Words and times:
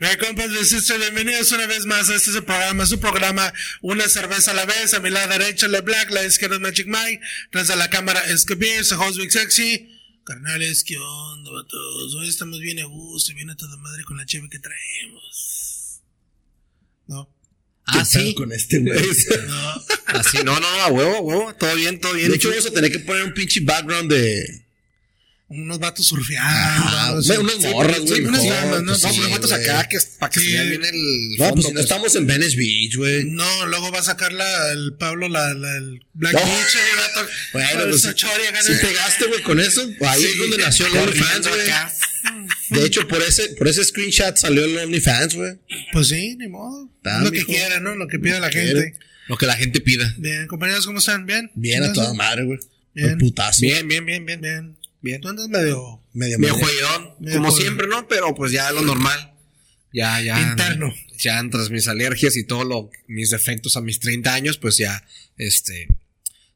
Bien, 0.00 0.16
compas 0.16 0.48
de 0.52 0.64
Sister, 0.64 0.96
bienvenidos 1.00 1.50
una 1.50 1.66
vez 1.66 1.84
más 1.84 2.08
a 2.08 2.14
este 2.14 2.30
su 2.30 2.44
programa, 2.44 2.86
su 2.86 3.00
programa, 3.00 3.52
una 3.82 4.08
cerveza 4.08 4.52
a 4.52 4.54
la 4.54 4.64
vez, 4.64 4.94
a 4.94 5.00
mi 5.00 5.10
lado 5.10 5.36
derecha 5.36 5.66
Le 5.66 5.80
Black, 5.80 6.12
la 6.12 6.24
izquierda 6.24 6.54
es 6.54 6.60
Magic 6.60 6.86
Mike, 6.86 7.20
tras 7.50 7.66
de 7.66 7.74
la 7.74 7.90
cámara 7.90 8.20
es 8.26 8.44
Kabir, 8.44 8.84
su 8.84 8.94
host 8.94 9.18
Big 9.18 9.32
Sexy. 9.32 9.88
Carnales, 10.24 10.84
¿qué 10.84 10.96
onda, 10.96 11.50
vatos? 11.50 12.14
Hoy 12.14 12.28
estamos 12.28 12.60
bien 12.60 12.78
a 12.78 12.84
gusto, 12.84 13.34
bien 13.34 13.50
a 13.50 13.56
toda 13.56 13.76
madre 13.78 14.04
con 14.04 14.16
la 14.16 14.24
cheve 14.24 14.48
que 14.48 14.60
traemos. 14.60 16.00
¿No? 17.08 17.34
Ah, 17.86 18.04
sí. 18.04 18.34
Con 18.34 18.52
este 18.52 18.78
güey. 18.78 19.02
No. 19.48 19.84
Así, 20.06 20.38
no, 20.44 20.60
no, 20.60 20.60
no, 20.60 20.80
a 20.80 20.88
huevo, 20.88 21.16
a 21.16 21.20
huevo, 21.20 21.54
todo 21.56 21.74
bien, 21.74 21.98
todo 22.00 22.12
bien. 22.14 22.30
De 22.30 22.36
hecho, 22.36 22.50
vamos 22.50 22.66
a 22.66 22.70
tener 22.70 22.92
que 22.92 23.00
poner 23.00 23.24
un 23.24 23.34
pinche 23.34 23.60
background 23.62 24.12
de. 24.12 24.67
Unos 25.50 25.78
vatos 25.78 26.06
surfeando. 26.06 26.46
Ah, 26.46 27.06
no 27.08 27.12
güey, 27.14 27.24
sé. 27.24 27.38
unas 27.38 27.54
sí, 27.54 27.68
güey, 27.72 28.24
unas 28.26 28.44
damas, 28.44 28.82
¿no? 28.82 28.92
pues, 28.92 29.02
Vamos 29.02 29.16
sí, 29.16 29.32
fotos 29.32 29.50
güey. 29.50 29.62
acá 29.64 29.88
que, 29.88 29.98
para 30.18 30.30
que 30.30 30.40
Sí. 30.40 30.46
se 30.46 30.52
vea 30.52 30.62
bien 30.64 30.84
el 30.84 31.28
No, 31.38 31.44
fondo, 31.46 31.54
pues 31.54 31.64
no 31.68 31.72
pues. 31.72 31.84
estamos 31.84 32.14
en 32.16 32.26
Venice 32.26 32.56
Beach, 32.58 32.96
güey. 32.96 33.24
No, 33.24 33.66
luego 33.66 33.90
va 33.90 34.00
a 34.00 34.02
sacar 34.02 34.30
la, 34.34 34.72
el 34.72 34.92
Pablo, 34.98 35.26
la, 35.30 35.54
la- 35.54 35.76
el 35.78 36.04
Black 36.12 36.34
No. 36.34 36.40
Beach, 36.40 36.76
vato. 36.98 37.28
Bueno, 37.54 37.84
pues 37.88 38.02
si 38.02 38.74
pegaste, 38.86 39.26
güey, 39.26 39.42
con 39.42 39.58
eso. 39.58 39.88
Ahí 40.06 40.22
es 40.24 40.36
donde 40.36 40.58
nació 40.58 40.86
el 40.86 40.96
OnlyFans, 40.98 41.48
güey. 41.48 41.60
De 42.70 42.84
hecho, 42.86 43.08
por 43.08 43.22
ese, 43.22 43.48
por 43.54 43.68
ese 43.68 43.82
screenshot 43.84 44.36
salió 44.36 44.64
el 44.66 44.76
OnlyFans, 44.76 45.34
güey. 45.34 45.54
Pues 45.92 46.08
sí, 46.08 46.36
ni 46.36 46.48
modo. 46.48 46.90
Está, 46.96 47.20
lo 47.20 47.32
que 47.32 47.44
quiera, 47.46 47.80
¿no? 47.80 47.94
Lo 47.94 48.06
que 48.06 48.18
pida 48.18 48.38
la 48.38 48.50
Quiere. 48.50 48.82
gente. 48.82 48.98
Lo 49.28 49.38
que 49.38 49.46
la 49.46 49.56
gente 49.56 49.80
pida. 49.80 50.14
Bien, 50.18 50.46
compañeros, 50.46 50.84
¿cómo 50.84 50.98
están? 50.98 51.24
¿Bien? 51.24 51.50
Bien 51.54 51.84
a 51.84 51.92
toda 51.94 52.12
madre, 52.12 52.44
güey. 52.44 52.58
Bien. 52.94 53.16
Putazo. 53.18 53.60
Bien, 53.62 53.86
bien, 53.88 54.04
bien, 54.04 54.26
bien. 54.26 54.40
Bien. 54.40 54.77
Bien. 55.00 55.20
Tú 55.20 55.28
andas 55.28 55.48
medio 55.48 56.02
Medio 56.12 56.38
Medio 56.38 56.54
como 57.36 57.50
siempre, 57.52 57.86
¿no? 57.86 58.08
Pero 58.08 58.34
pues 58.34 58.52
ya 58.52 58.70
lo 58.72 58.82
normal. 58.82 59.34
Ya, 59.92 60.20
ya. 60.20 60.40
Interno. 60.40 60.92
Ya 61.18 61.42
tras 61.50 61.70
mis 61.70 61.88
alergias 61.88 62.36
y 62.36 62.44
todo 62.44 62.64
lo, 62.64 62.90
mis 63.06 63.30
defectos 63.30 63.76
a 63.76 63.80
mis 63.80 63.98
30 64.00 64.32
años, 64.34 64.58
pues 64.58 64.76
ya, 64.76 65.04
este, 65.36 65.88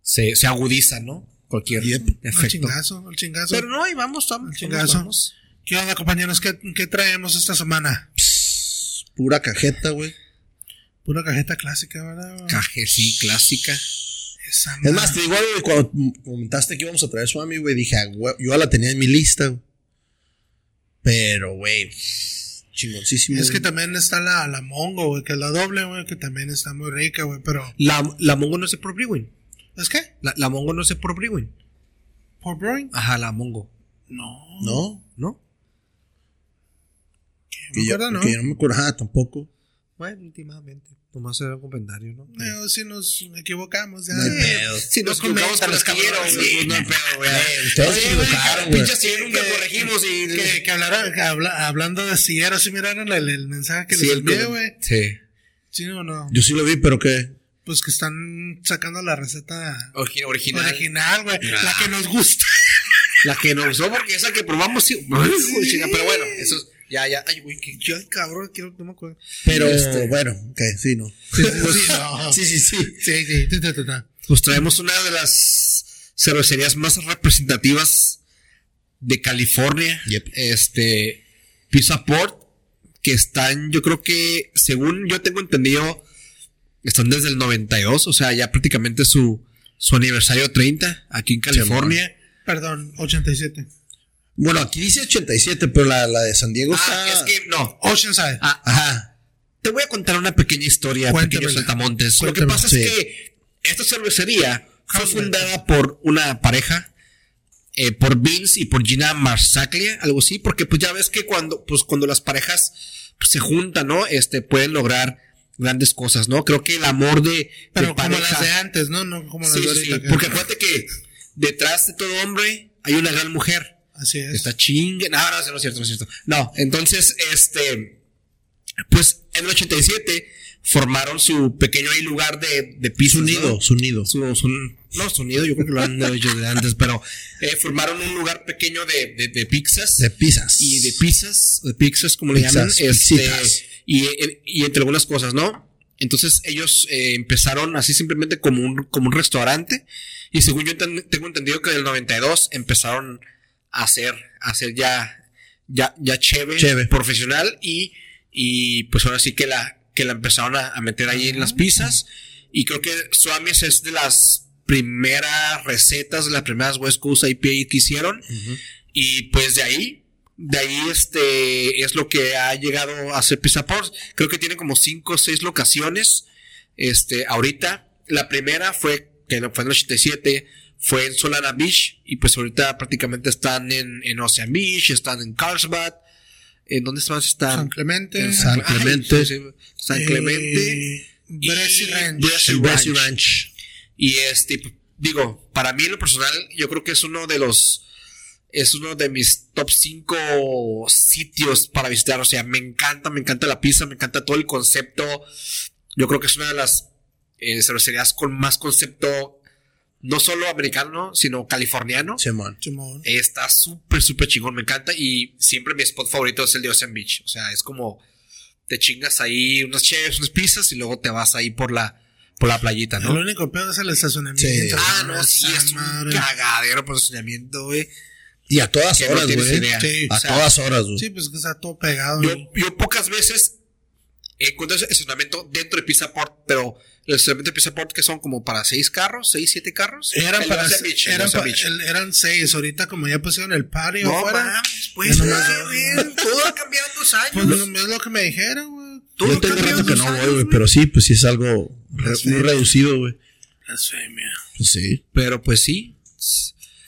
se, 0.02 0.36
se 0.36 0.46
agudiza, 0.46 1.00
¿no? 1.00 1.26
Cualquier 1.48 1.82
Yep. 1.82 2.08
el 2.08 2.18
efecto. 2.22 2.48
chingazo, 2.48 3.10
el 3.10 3.16
chingazo. 3.16 3.54
Pero 3.54 3.68
no, 3.68 3.88
y 3.88 3.94
vamos, 3.94 4.26
vamos, 4.30 4.52
El 4.52 4.58
chingazo. 4.58 4.98
vamos. 4.98 5.34
¿Qué 5.64 5.76
onda, 5.76 5.94
compañeros? 5.94 6.40
¿Qué, 6.40 6.58
qué 6.74 6.86
traemos 6.86 7.36
esta 7.36 7.54
semana? 7.54 8.10
Pss, 8.16 9.04
Pura 9.16 9.40
cajeta, 9.40 9.90
güey. 9.90 10.14
Pura 11.04 11.24
cajeta 11.24 11.56
clásica, 11.56 12.02
¿verdad? 12.04 12.46
Caje, 12.48 12.86
sí, 12.86 13.16
clásica. 13.18 13.76
Esa 14.48 14.76
Es 14.82 14.92
más, 14.92 15.14
te 15.14 15.20
digo 15.20 15.34
algo, 15.34 15.48
güey, 15.52 15.62
cuando 15.62 16.20
comentaste 16.24 16.76
que 16.76 16.84
íbamos 16.84 17.02
a 17.02 17.10
traer 17.10 17.28
Swami, 17.28 17.58
güey, 17.58 17.74
dije, 17.74 17.96
ah, 17.96 18.06
güey, 18.06 18.34
yo 18.38 18.56
la 18.56 18.68
tenía 18.68 18.90
en 18.90 18.98
mi 18.98 19.06
lista, 19.06 19.48
güey. 19.48 19.60
Pero, 21.02 21.56
güey, 21.56 21.90
chingoncísimo. 22.72 23.40
Es 23.40 23.50
que 23.50 23.60
también 23.60 23.94
está 23.96 24.20
la, 24.20 24.46
la 24.48 24.62
Mongo, 24.62 25.08
güey, 25.08 25.24
que 25.24 25.32
es 25.32 25.38
la 25.38 25.50
doble, 25.50 25.84
güey, 25.84 26.04
que 26.06 26.16
también 26.16 26.50
está 26.50 26.74
muy 26.74 26.90
rica, 26.90 27.24
güey, 27.24 27.40
pero... 27.44 27.62
La, 27.76 28.02
la 28.18 28.36
Mongo 28.36 28.58
no 28.58 28.66
es 28.66 28.70
de 28.70 28.78
por 28.78 28.94
Brewing. 28.94 29.30
¿Es 29.76 29.88
qué? 29.88 30.14
La, 30.20 30.34
la 30.36 30.48
Mongo 30.48 30.72
no 30.72 30.82
es 30.82 30.88
de 30.88 30.96
por 30.96 31.14
Brewing. 31.14 31.50
¿Por 32.40 32.58
Brewing? 32.58 32.90
Ajá, 32.92 33.18
la 33.18 33.32
Mongo. 33.32 33.70
No. 34.08 34.46
No, 34.62 35.04
¿No? 35.16 35.40
que 37.72 37.86
yo, 37.86 37.98
¿no? 37.98 38.20
que 38.20 38.32
yo 38.32 38.38
no 38.38 38.44
me 38.44 38.52
acuerdo, 38.52 38.76
ah, 38.78 38.96
tampoco. 38.96 39.48
Últimamente. 40.10 40.90
Nomás 41.14 41.40
era 41.40 41.56
un 41.56 41.60
comentario, 41.60 42.14
¿no? 42.14 42.26
No, 42.32 42.68
si 42.68 42.84
nos 42.84 43.22
equivocamos, 43.36 44.06
ya. 44.06 44.14
No 44.14 44.22
hay 44.22 44.30
pedo. 44.30 44.78
Si 44.80 45.02
nos 45.02 45.18
No 45.18 45.24
equivocamos 45.28 45.60
con 45.60 45.70
los 45.70 45.84
cabrón. 45.84 46.06
sí, 46.30 46.66
no 46.66 46.74
hay 46.74 46.84
pedo, 46.84 47.16
güey. 47.18 47.30
ustedes 47.66 47.88
Oye, 47.90 48.00
se 48.00 48.06
equivocaron, 48.08 48.64
güey. 48.70 48.78
Pinches 48.80 48.98
si 48.98 49.08
nunca 49.22 49.40
corregimos 49.52 50.02
y... 50.04 50.26
Que, 50.28 50.62
que 50.62 50.70
habla- 50.70 51.66
hablando 51.68 52.06
de 52.06 52.16
silleros, 52.16 52.62
¿sí 52.62 52.70
miraron 52.70 53.12
el, 53.12 53.28
el 53.28 53.48
mensaje 53.48 53.86
que 53.88 53.96
Sí, 53.96 54.06
les 54.06 54.16
envié, 54.18 54.44
güey? 54.46 54.72
Sí. 54.80 55.18
¿Sí 55.70 55.86
o 55.88 56.02
no? 56.02 56.28
Yo 56.32 56.42
sí 56.42 56.52
lo 56.54 56.64
vi, 56.64 56.76
pero 56.76 56.98
¿qué? 56.98 57.30
Pues 57.64 57.82
que 57.82 57.90
están 57.90 58.60
sacando 58.64 59.02
la 59.02 59.14
receta 59.14 59.76
Origi- 59.94 60.24
Original. 60.26 60.64
original, 60.66 61.22
güey. 61.24 61.36
Ah. 61.54 61.60
La 61.62 61.74
que 61.78 61.88
nos 61.90 62.06
gusta. 62.08 62.44
La 63.24 63.36
que 63.36 63.54
nos 63.54 63.66
usó 63.78 63.88
porque 63.90 64.14
esa 64.16 64.32
que 64.32 64.42
probamos, 64.44 64.82
sí. 64.84 64.96
Pero 65.08 66.04
bueno, 66.04 66.24
eso 66.38 66.56
es- 66.56 66.66
ya, 66.92 67.08
ya. 67.08 67.24
Ay, 67.26 67.40
güey, 67.40 67.56
que 67.58 67.76
yo, 67.78 67.96
cabrón, 68.10 68.50
quiero, 68.52 68.74
no 68.78 68.84
me 68.84 68.92
acuerdo. 68.92 69.16
Pero, 69.44 69.66
Este, 69.66 70.06
bueno, 70.08 70.32
ok, 70.50 70.60
sí, 70.78 70.94
no. 70.94 71.08
Sí, 71.08 71.42
sí, 71.42 71.72
sí, 71.72 71.88
no. 71.88 72.32
Sí, 72.32 72.44
sí, 72.44 72.60
sí. 72.60 73.48
Pues 74.28 74.42
traemos 74.42 74.78
una 74.78 74.92
de 75.02 75.10
las 75.10 76.12
cervecerías 76.14 76.76
más 76.76 77.02
representativas 77.04 78.20
de 79.00 79.20
California. 79.20 80.00
Yep. 80.06 80.28
Este, 80.34 81.24
Pizza 81.70 82.04
Port, 82.04 82.38
que 83.02 83.12
están, 83.12 83.72
yo 83.72 83.80
creo 83.80 84.02
que, 84.02 84.52
según 84.54 85.08
yo 85.08 85.22
tengo 85.22 85.40
entendido, 85.40 86.04
están 86.84 87.08
desde 87.08 87.28
el 87.28 87.38
92, 87.38 88.06
o 88.06 88.12
sea, 88.12 88.32
ya 88.32 88.50
prácticamente 88.52 89.04
su, 89.06 89.44
su 89.78 89.96
aniversario 89.96 90.52
30 90.52 91.06
aquí 91.08 91.34
en 91.34 91.40
California. 91.40 92.14
Perdón, 92.44 92.92
87. 92.98 93.66
Bueno, 94.36 94.60
aquí 94.60 94.80
dice 94.80 95.02
87, 95.02 95.68
pero 95.68 95.86
la, 95.86 96.06
la 96.06 96.22
de 96.22 96.34
San 96.34 96.52
Diego 96.52 96.74
Ah, 96.74 97.06
está. 97.08 97.12
es 97.12 97.22
que 97.40 97.46
no. 97.48 97.78
Oceanside. 97.82 98.38
Ah, 98.40 98.62
Ajá. 98.64 99.18
Te 99.62 99.70
voy 99.70 99.82
a 99.82 99.86
contar 99.88 100.16
una 100.18 100.32
pequeña 100.34 100.64
historia, 100.66 101.12
Cuéntamela. 101.12 101.30
pequeños 101.40 101.54
saltamontes. 101.54 102.20
Lo 102.22 102.32
que 102.32 102.46
pasa 102.46 102.68
Sí. 102.68 102.82
es 102.82 102.90
que 102.90 103.36
esta 103.62 103.84
cervecería 103.84 104.66
fue 104.86 105.02
Cuéntame. 105.02 105.22
fundada 105.22 105.66
por 105.66 106.00
una 106.02 106.40
pareja, 106.40 106.92
eh, 107.76 107.92
por 107.92 108.16
Vince 108.18 108.60
y 108.60 108.64
por 108.64 108.84
Gina 108.84 109.14
Marsaglia, 109.14 109.98
algo 110.02 110.18
así, 110.18 110.38
porque 110.40 110.66
pues 110.66 110.80
ya 110.80 110.92
ves 110.92 111.10
que 111.10 111.24
cuando, 111.26 111.64
pues 111.64 111.84
cuando 111.84 112.06
las 112.06 112.20
parejas 112.20 112.72
pues, 113.18 113.30
se 113.30 113.38
juntan, 113.38 113.86
¿no? 113.86 114.06
Este, 114.06 114.42
pueden 114.42 114.72
lograr 114.72 115.18
grandes 115.58 115.94
cosas, 115.94 116.28
¿no? 116.28 116.44
Creo 116.44 116.64
que 116.64 116.76
el 116.76 116.84
amor 116.84 117.22
de, 117.22 117.30
de 117.30 117.50
Pero 117.72 117.94
como 117.94 118.18
las 118.18 118.40
de 118.40 118.50
antes, 118.50 118.88
¿no? 118.88 119.04
No 119.04 119.26
como 119.28 119.44
las 119.44 119.54
Sí, 119.54 119.60
de 119.60 119.68
ahorita. 119.68 119.96
sí, 119.96 120.02
que- 120.02 120.08
porque 120.08 120.26
acuérdate 120.26 120.56
que 120.58 120.86
detrás 121.36 121.86
de 121.86 121.92
todo 121.94 122.10
hombre 122.24 122.72
hay 122.82 122.94
una 122.94 123.12
gran 123.12 123.30
mujer. 123.32 123.76
Así 124.02 124.18
es. 124.18 124.34
Está 124.34 124.56
chingue. 124.56 125.08
No, 125.08 125.18
no, 125.18 125.30
no 125.50 125.56
es 125.56 125.62
cierto, 125.62 125.78
no 125.78 125.82
es 125.84 125.88
cierto. 125.88 126.08
No, 126.26 126.52
entonces, 126.56 127.14
este, 127.32 128.02
pues 128.90 129.22
en 129.34 129.44
el 129.44 129.50
87 129.50 130.26
formaron 130.64 131.18
su 131.18 131.56
pequeño 131.58 131.90
ahí 131.90 132.02
lugar 132.02 132.38
de, 132.40 132.76
de 132.78 132.90
pisos. 132.90 133.18
Su 133.20 133.24
nido, 133.24 133.54
¿no? 133.54 133.60
su 133.60 133.74
nido. 133.74 134.06
Su, 134.06 134.34
su- 134.36 134.48
no, 134.94 135.08
su 135.10 135.24
nido, 135.24 135.44
yo 135.46 135.54
creo 135.54 135.66
que 135.66 135.72
lo 135.72 135.82
han 135.82 136.02
hecho 136.14 136.34
de 136.34 136.46
antes, 136.46 136.74
pero 136.74 137.02
eh, 137.40 137.56
formaron 137.56 138.00
un 138.00 138.14
lugar 138.14 138.44
pequeño 138.44 138.84
de, 138.86 139.14
de, 139.14 139.28
de 139.28 139.46
pizzas. 139.46 139.96
De 139.96 140.10
pizzas. 140.10 140.60
y 140.60 140.80
de 140.80 140.92
pizzas, 140.92 141.60
de 141.64 141.74
pizzas, 141.74 142.16
como 142.16 142.32
le 142.34 142.42
llaman, 142.42 142.70
este, 142.78 143.30
y, 143.86 144.04
y 144.44 144.64
entre 144.64 144.80
algunas 144.80 145.06
cosas, 145.06 145.32
¿no? 145.34 145.68
Entonces 145.98 146.42
ellos 146.44 146.86
eh, 146.90 147.14
empezaron 147.14 147.74
así 147.76 147.94
simplemente 147.94 148.38
como 148.38 148.62
un, 148.62 148.84
como 148.84 149.06
un 149.06 149.12
restaurante 149.12 149.86
y 150.32 150.42
según 150.42 150.64
yo 150.64 150.76
tengo 150.76 151.26
entendido 151.26 151.62
que 151.62 151.70
en 151.70 151.76
el 151.76 151.84
92 151.84 152.48
empezaron 152.52 153.20
hacer, 153.72 154.14
a 154.40 154.50
hacer 154.50 154.74
ya, 154.74 155.24
ya, 155.68 155.94
ya 155.98 156.18
cheve, 156.18 156.56
Cheve. 156.58 156.86
profesional 156.86 157.58
y, 157.62 157.92
y 158.30 158.84
pues 158.84 159.04
ahora 159.06 159.18
sí 159.18 159.32
que 159.32 159.46
la, 159.46 159.78
que 159.94 160.04
la 160.04 160.12
empezaron 160.12 160.56
a, 160.56 160.68
a 160.68 160.80
meter 160.80 161.08
ahí 161.08 161.28
en 161.28 161.40
las 161.40 161.52
pizzas 161.54 162.06
y 162.52 162.64
creo 162.64 162.80
que 162.80 162.92
Swamis 163.12 163.62
es 163.62 163.82
de 163.82 163.92
las 163.92 164.48
primeras 164.66 165.64
recetas, 165.64 166.26
de 166.26 166.32
las 166.32 166.42
primeras 166.42 166.76
West 166.78 166.98
Coast 167.00 167.24
IPA 167.24 167.68
que 167.68 167.76
hicieron 167.78 168.22
y 168.92 169.24
pues 169.24 169.54
de 169.54 169.62
ahí, 169.62 170.04
de 170.36 170.58
ahí 170.58 170.78
este 170.90 171.80
es 171.82 171.94
lo 171.94 172.08
que 172.08 172.36
ha 172.36 172.54
llegado 172.54 173.14
a 173.14 173.22
ser 173.22 173.40
Pizza 173.40 173.64
Ports. 173.66 173.92
Creo 174.14 174.28
que 174.28 174.38
tiene 174.38 174.56
como 174.56 174.76
cinco 174.76 175.14
o 175.14 175.18
seis 175.18 175.42
locaciones. 175.42 176.26
Este, 176.76 177.26
ahorita, 177.26 177.88
la 178.08 178.28
primera 178.28 178.72
fue, 178.72 179.08
que 179.28 179.40
no 179.40 179.50
fue 179.50 179.62
en 179.62 179.68
el 179.68 179.72
87, 179.72 180.46
fue 180.82 181.06
en 181.06 181.14
Solana 181.14 181.52
Beach. 181.52 182.00
Y 182.04 182.16
pues 182.16 182.36
ahorita 182.36 182.76
prácticamente 182.76 183.30
están 183.30 183.72
en, 183.72 184.02
en 184.04 184.20
Ocean 184.20 184.52
Beach, 184.52 184.90
están 184.90 185.20
en 185.22 185.32
Carlsbad. 185.32 185.94
¿En 186.66 186.84
dónde 186.84 187.02
más 187.08 187.26
están? 187.26 187.56
San 187.56 187.68
Clemente. 187.68 188.20
En 188.20 188.34
San 188.34 188.60
Ay, 188.64 188.76
Clemente. 188.76 189.24
sí, 189.24 189.36
sí, 189.36 189.42
San 189.76 190.04
Clemente. 190.04 190.96
Eh, 190.96 191.06
y 191.28 191.48
Ranch. 191.50 192.20
Bressy 192.20 192.54
Ranch. 192.60 192.86
Ranch. 192.94 193.54
Y 193.96 194.14
este, 194.16 194.60
digo, 194.98 195.48
para 195.52 195.72
mí 195.72 195.84
en 195.84 195.92
lo 195.92 195.98
personal, 195.98 196.32
yo 196.56 196.68
creo 196.68 196.82
que 196.84 196.92
es 196.92 197.04
uno 197.04 197.26
de 197.26 197.38
los, 197.38 197.86
es 198.50 198.74
uno 198.74 198.94
de 198.94 199.08
mis 199.08 199.50
top 199.54 199.70
5 199.70 200.86
sitios 200.88 201.68
para 201.68 201.88
visitar. 201.88 202.20
O 202.20 202.24
sea, 202.24 202.42
me 202.42 202.58
encanta, 202.58 203.10
me 203.10 203.20
encanta 203.20 203.46
la 203.46 203.60
pizza, 203.60 203.86
me 203.86 203.94
encanta 203.94 204.24
todo 204.24 204.36
el 204.36 204.46
concepto. 204.46 205.04
Yo 205.96 206.08
creo 206.08 206.20
que 206.20 206.26
es 206.26 206.36
una 206.36 206.48
de 206.48 206.54
las 206.54 206.88
eh, 207.38 207.62
cervecerías 207.62 208.14
con 208.14 208.32
más 208.32 208.58
concepto, 208.58 209.41
no 210.02 210.18
solo 210.18 210.48
americano, 210.48 211.14
sino 211.14 211.46
californiano. 211.46 212.18
Simón. 212.18 212.58
Simón. 212.60 213.00
Está 213.04 213.48
súper, 213.48 214.02
súper 214.02 214.28
chingón, 214.28 214.54
me 214.54 214.62
encanta. 214.62 214.92
Y 214.92 215.36
siempre 215.38 215.74
mi 215.74 215.82
spot 215.84 216.10
favorito 216.10 216.44
es 216.44 216.54
el 216.56 216.62
de 216.62 216.68
Ocean 216.70 216.92
Beach. 216.92 217.22
O 217.24 217.28
sea, 217.28 217.52
es 217.52 217.62
como 217.62 218.00
te 218.66 218.78
chingas 218.78 219.20
ahí 219.20 219.62
unas 219.62 219.82
cheves, 219.82 220.18
unas 220.18 220.30
pizzas 220.30 220.72
y 220.72 220.76
luego 220.76 220.98
te 220.98 221.10
vas 221.10 221.34
ahí 221.34 221.50
por 221.50 221.70
la, 221.70 222.00
por 222.38 222.48
la 222.48 222.60
playita, 222.60 222.98
¿no? 222.98 223.12
El 223.12 223.18
único 223.18 223.50
pedo 223.52 223.70
es 223.70 223.78
el 223.78 223.90
estacionamiento. 223.90 224.42
Sí. 224.42 224.74
Ah, 224.76 225.04
no, 225.06 225.22
sí, 225.24 225.46
es 225.46 225.72
un 225.72 226.10
cagadero 226.10 226.84
por 226.84 226.96
estacionamiento, 226.96 227.64
güey. 227.64 227.88
Y 228.48 228.60
a 228.60 228.70
todas 228.70 229.00
no 229.00 229.06
horas, 229.06 229.26
güey. 229.26 229.56
idea. 229.56 229.80
Sí. 229.80 230.06
A 230.10 230.16
O 230.16 230.18
sea, 230.18 230.30
todas 230.34 230.58
horas, 230.58 230.82
güey. 230.84 230.98
Sí, 230.98 231.10
pues 231.10 231.28
que 231.28 231.36
está 231.36 231.58
todo 231.60 231.78
pegado. 231.78 232.22
Yo, 232.22 232.34
güey. 232.34 232.48
yo 232.56 232.76
pocas 232.76 233.08
veces 233.08 233.61
encuentro 234.48 234.76
ese 234.76 234.84
estacionamiento 234.86 235.48
dentro 235.52 235.78
de 235.78 235.82
Pizza 235.84 236.12
Port, 236.12 236.32
pero 236.46 236.76
el 237.06 237.14
estacionamiento 237.16 237.50
de 237.50 237.54
Pizza 237.54 237.74
Port 237.74 237.92
que 237.92 238.02
son 238.02 238.18
como 238.20 238.44
para 238.44 238.64
seis 238.64 238.90
carros, 238.90 239.30
seis, 239.30 239.50
siete 239.50 239.72
carros. 239.72 240.12
Eran 240.14 240.42
El 240.42 240.48
para 240.48 240.62
Beach, 240.82 241.06
eran, 241.08 241.30
pa- 241.30 241.44
el- 241.44 241.80
eran 241.82 242.12
seis. 242.12 242.54
Ahorita 242.54 242.86
como 242.86 243.08
ya 243.08 243.18
pusieron 243.20 243.52
el 243.52 243.66
patio 243.66 244.04
No 244.06 244.18
afuera. 244.18 244.44
mames, 244.44 244.90
pues, 244.94 245.18
dos. 245.18 245.26
güey, 245.26 246.14
todo 246.16 246.46
ha 246.46 246.54
cambiado 246.54 246.86
en 246.88 246.94
dos 246.98 247.14
años. 247.14 247.30
Pues 247.32 247.46
no, 247.46 247.78
es 247.80 247.88
lo 247.88 247.98
que 248.00 248.10
me 248.10 248.22
dijeron, 248.22 248.70
güey. 248.70 249.00
todo 249.16 249.32
Yo 249.34 249.40
tengo 249.40 249.54
cambiado 249.56 249.78
rato 249.82 249.88
que 249.88 249.96
no 249.96 250.04
voy, 250.16 250.32
güey. 250.34 250.44
Pero 250.50 250.68
sí, 250.68 250.86
pues 250.86 251.04
sí 251.06 251.12
es 251.14 251.24
algo 251.24 251.76
re- 251.92 252.14
muy 252.24 252.42
reducido, 252.42 252.96
güey. 252.98 253.18
Blasfemia. 253.66 254.30
Pues 254.58 254.70
sí. 254.70 255.04
Pero 255.12 255.42
pues 255.42 255.62
sí. 255.62 255.96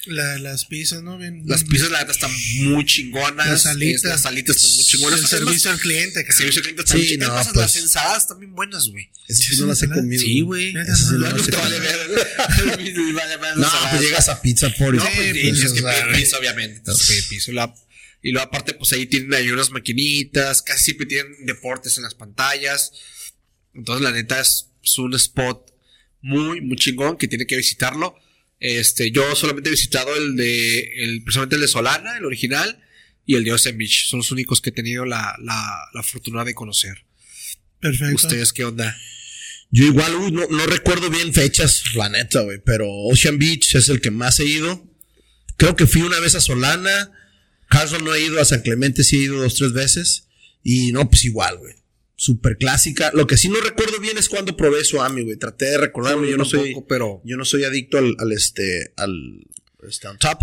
La- 0.07 0.39
las 0.39 0.67
pizzas, 0.67 1.03
¿no? 1.03 1.17
Bien, 1.19 1.43
Las 1.47 1.65
pizzas, 1.65 1.91
la 1.91 2.01
neta, 2.01 2.13
están 2.13 2.31
muy 2.63 2.85
chingonas. 2.85 3.47
Las 3.49 3.67
alitas. 3.67 4.05
Es- 4.05 4.11
Las 4.11 4.27
alitas 4.27 4.57
están 4.57 4.77
muy 4.77 4.85
chingonas. 4.85 5.21
El 5.21 5.27
servicio 5.29 5.71
al 5.71 5.79
cliente, 5.81 6.21
el 6.21 6.33
servicio 6.35 6.59
al 6.61 6.63
cliente 6.63 6.83
está 6.83 6.95
muy 6.97 7.07
Sí, 7.07 7.17
no, 7.19 7.29
más, 7.29 7.47
pues. 7.49 7.57
Las 7.57 7.77
ensadas 7.77 8.23
están 8.23 8.39
bien 8.39 8.55
buenas, 8.55 8.89
güey. 8.89 9.11
Eso 9.29 9.43
sí 9.43 9.61
no 9.61 9.67
las 9.67 9.83
he 9.83 9.89
comido. 9.89 10.21
Sí, 10.23 10.41
güey. 10.43 10.73
Sí 10.73 10.75
no, 11.13 11.19
las 11.19 11.49
he 11.49 11.51
te 11.51 11.57
vale 11.57 11.77
comido. 12.77 13.03
No, 13.57 13.61
las 13.63 13.91
pues 13.91 14.03
llegas 14.03 14.29
a 14.29 14.43
Pizza 14.43 14.69
Port 14.79 14.95
y 14.95 14.99
No, 14.99 15.05
pues 15.05 15.17
pues, 15.17 15.33
tienes 15.33 15.73
que 15.73 15.83
pedir 15.83 16.05
piso, 16.15 16.39
obviamente. 16.39 16.81
Pedir. 16.93 17.25
Y 17.47 17.51
luego, 17.53 17.75
y 18.23 18.31
luego 18.33 18.47
aparte, 18.49 18.75
pues 18.75 18.93
ahí 18.93 19.07
tienen 19.07 19.33
ahí 19.35 19.51
unas 19.51 19.71
maquinitas. 19.71 20.63
Casi 20.63 20.85
siempre 20.85 21.07
tienen 21.07 21.33
deportes 21.47 21.97
en 21.97 22.03
las 22.05 22.15
pantallas. 22.15 22.93
Entonces, 23.75 24.03
la 24.03 24.11
neta 24.13 24.41
es, 24.41 24.67
es 24.83 24.99
un 24.99 25.15
spot 25.15 25.73
muy, 26.21 26.61
muy 26.61 26.77
chingón 26.77 27.17
que 27.17 27.27
tiene 27.29 27.47
que 27.47 27.57
visitarlo. 27.57 28.17
Este, 28.67 29.11
yo 29.11 29.37
solamente 29.37 29.69
he 29.69 29.73
visitado 29.73 30.17
el 30.17 30.37
de, 30.37 30.79
el, 31.05 31.23
personalmente 31.23 31.57
el 31.57 31.61
de 31.61 31.69
Solana, 31.69 32.17
el 32.17 32.25
original, 32.25 32.83
y 33.27 33.35
el 33.35 33.45
de 33.45 33.53
Ocean 33.53 33.77
Beach. 33.77 34.07
Son 34.07 34.21
los 34.21 34.33
únicos 34.33 34.63
que 34.63 34.71
he 34.71 34.73
tenido 34.73 35.05
la, 35.05 35.37
la, 35.43 35.87
la 35.93 36.03
fortuna 36.03 36.45
de 36.45 36.55
conocer. 36.55 37.05
Perfecto. 37.79 38.15
¿Ustedes 38.15 38.55
qué 38.55 38.65
onda? 38.65 38.97
Yo 39.71 39.85
igual, 39.85 40.15
uy, 40.15 40.33
no, 40.33 40.47
no 40.49 40.65
recuerdo 40.65 41.11
bien 41.11 41.35
fechas, 41.35 41.83
la 41.95 42.09
neta, 42.09 42.41
güey, 42.41 42.59
pero 42.65 42.89
Ocean 42.89 43.39
Beach 43.39 43.75
es 43.75 43.91
el 43.91 44.01
que 44.01 44.11
más 44.11 44.41
he 44.41 44.47
ido. 44.47 44.83
Creo 45.59 45.77
que 45.77 45.87
fui 45.87 46.01
una 46.01 46.19
vez 46.21 46.35
a 46.35 46.41
Solana. 46.41 47.13
Carson 47.69 48.03
no 48.03 48.15
he 48.15 48.23
ido, 48.23 48.41
a 48.41 48.47
San 48.47 48.63
Clemente 48.63 49.05
sí 49.05 49.17
he 49.17 49.25
ido 49.25 49.43
dos, 49.43 49.57
tres 49.57 49.75
veces. 49.75 50.29
Y 50.63 50.91
no, 50.93 51.11
pues 51.11 51.27
igual, 51.27 51.59
güey. 51.59 51.75
Súper 52.25 52.57
clásica. 52.57 53.11
Lo 53.13 53.27
que 53.27 53.37
sí 53.37 53.49
no 53.49 53.61
recuerdo 53.61 54.01
bien 54.01 54.17
es 54.17 54.31
cuando 54.31 54.57
probé 54.57 54.83
Suami, 54.83 55.25
güey. 55.25 55.37
Traté 55.37 55.67
de 55.67 55.77
recordarme, 55.79 56.31
yo 56.31 56.39
no 56.39 56.47
soy, 56.47 56.75
pero 56.89 57.21
yo 57.25 57.37
no 57.37 57.45
soy 57.45 57.65
adicto 57.65 57.99
al, 57.99 58.17
al 58.19 58.33
este, 58.33 58.95
al, 58.97 59.13
este, 59.87 60.09
on 60.09 60.17
top, 60.19 60.39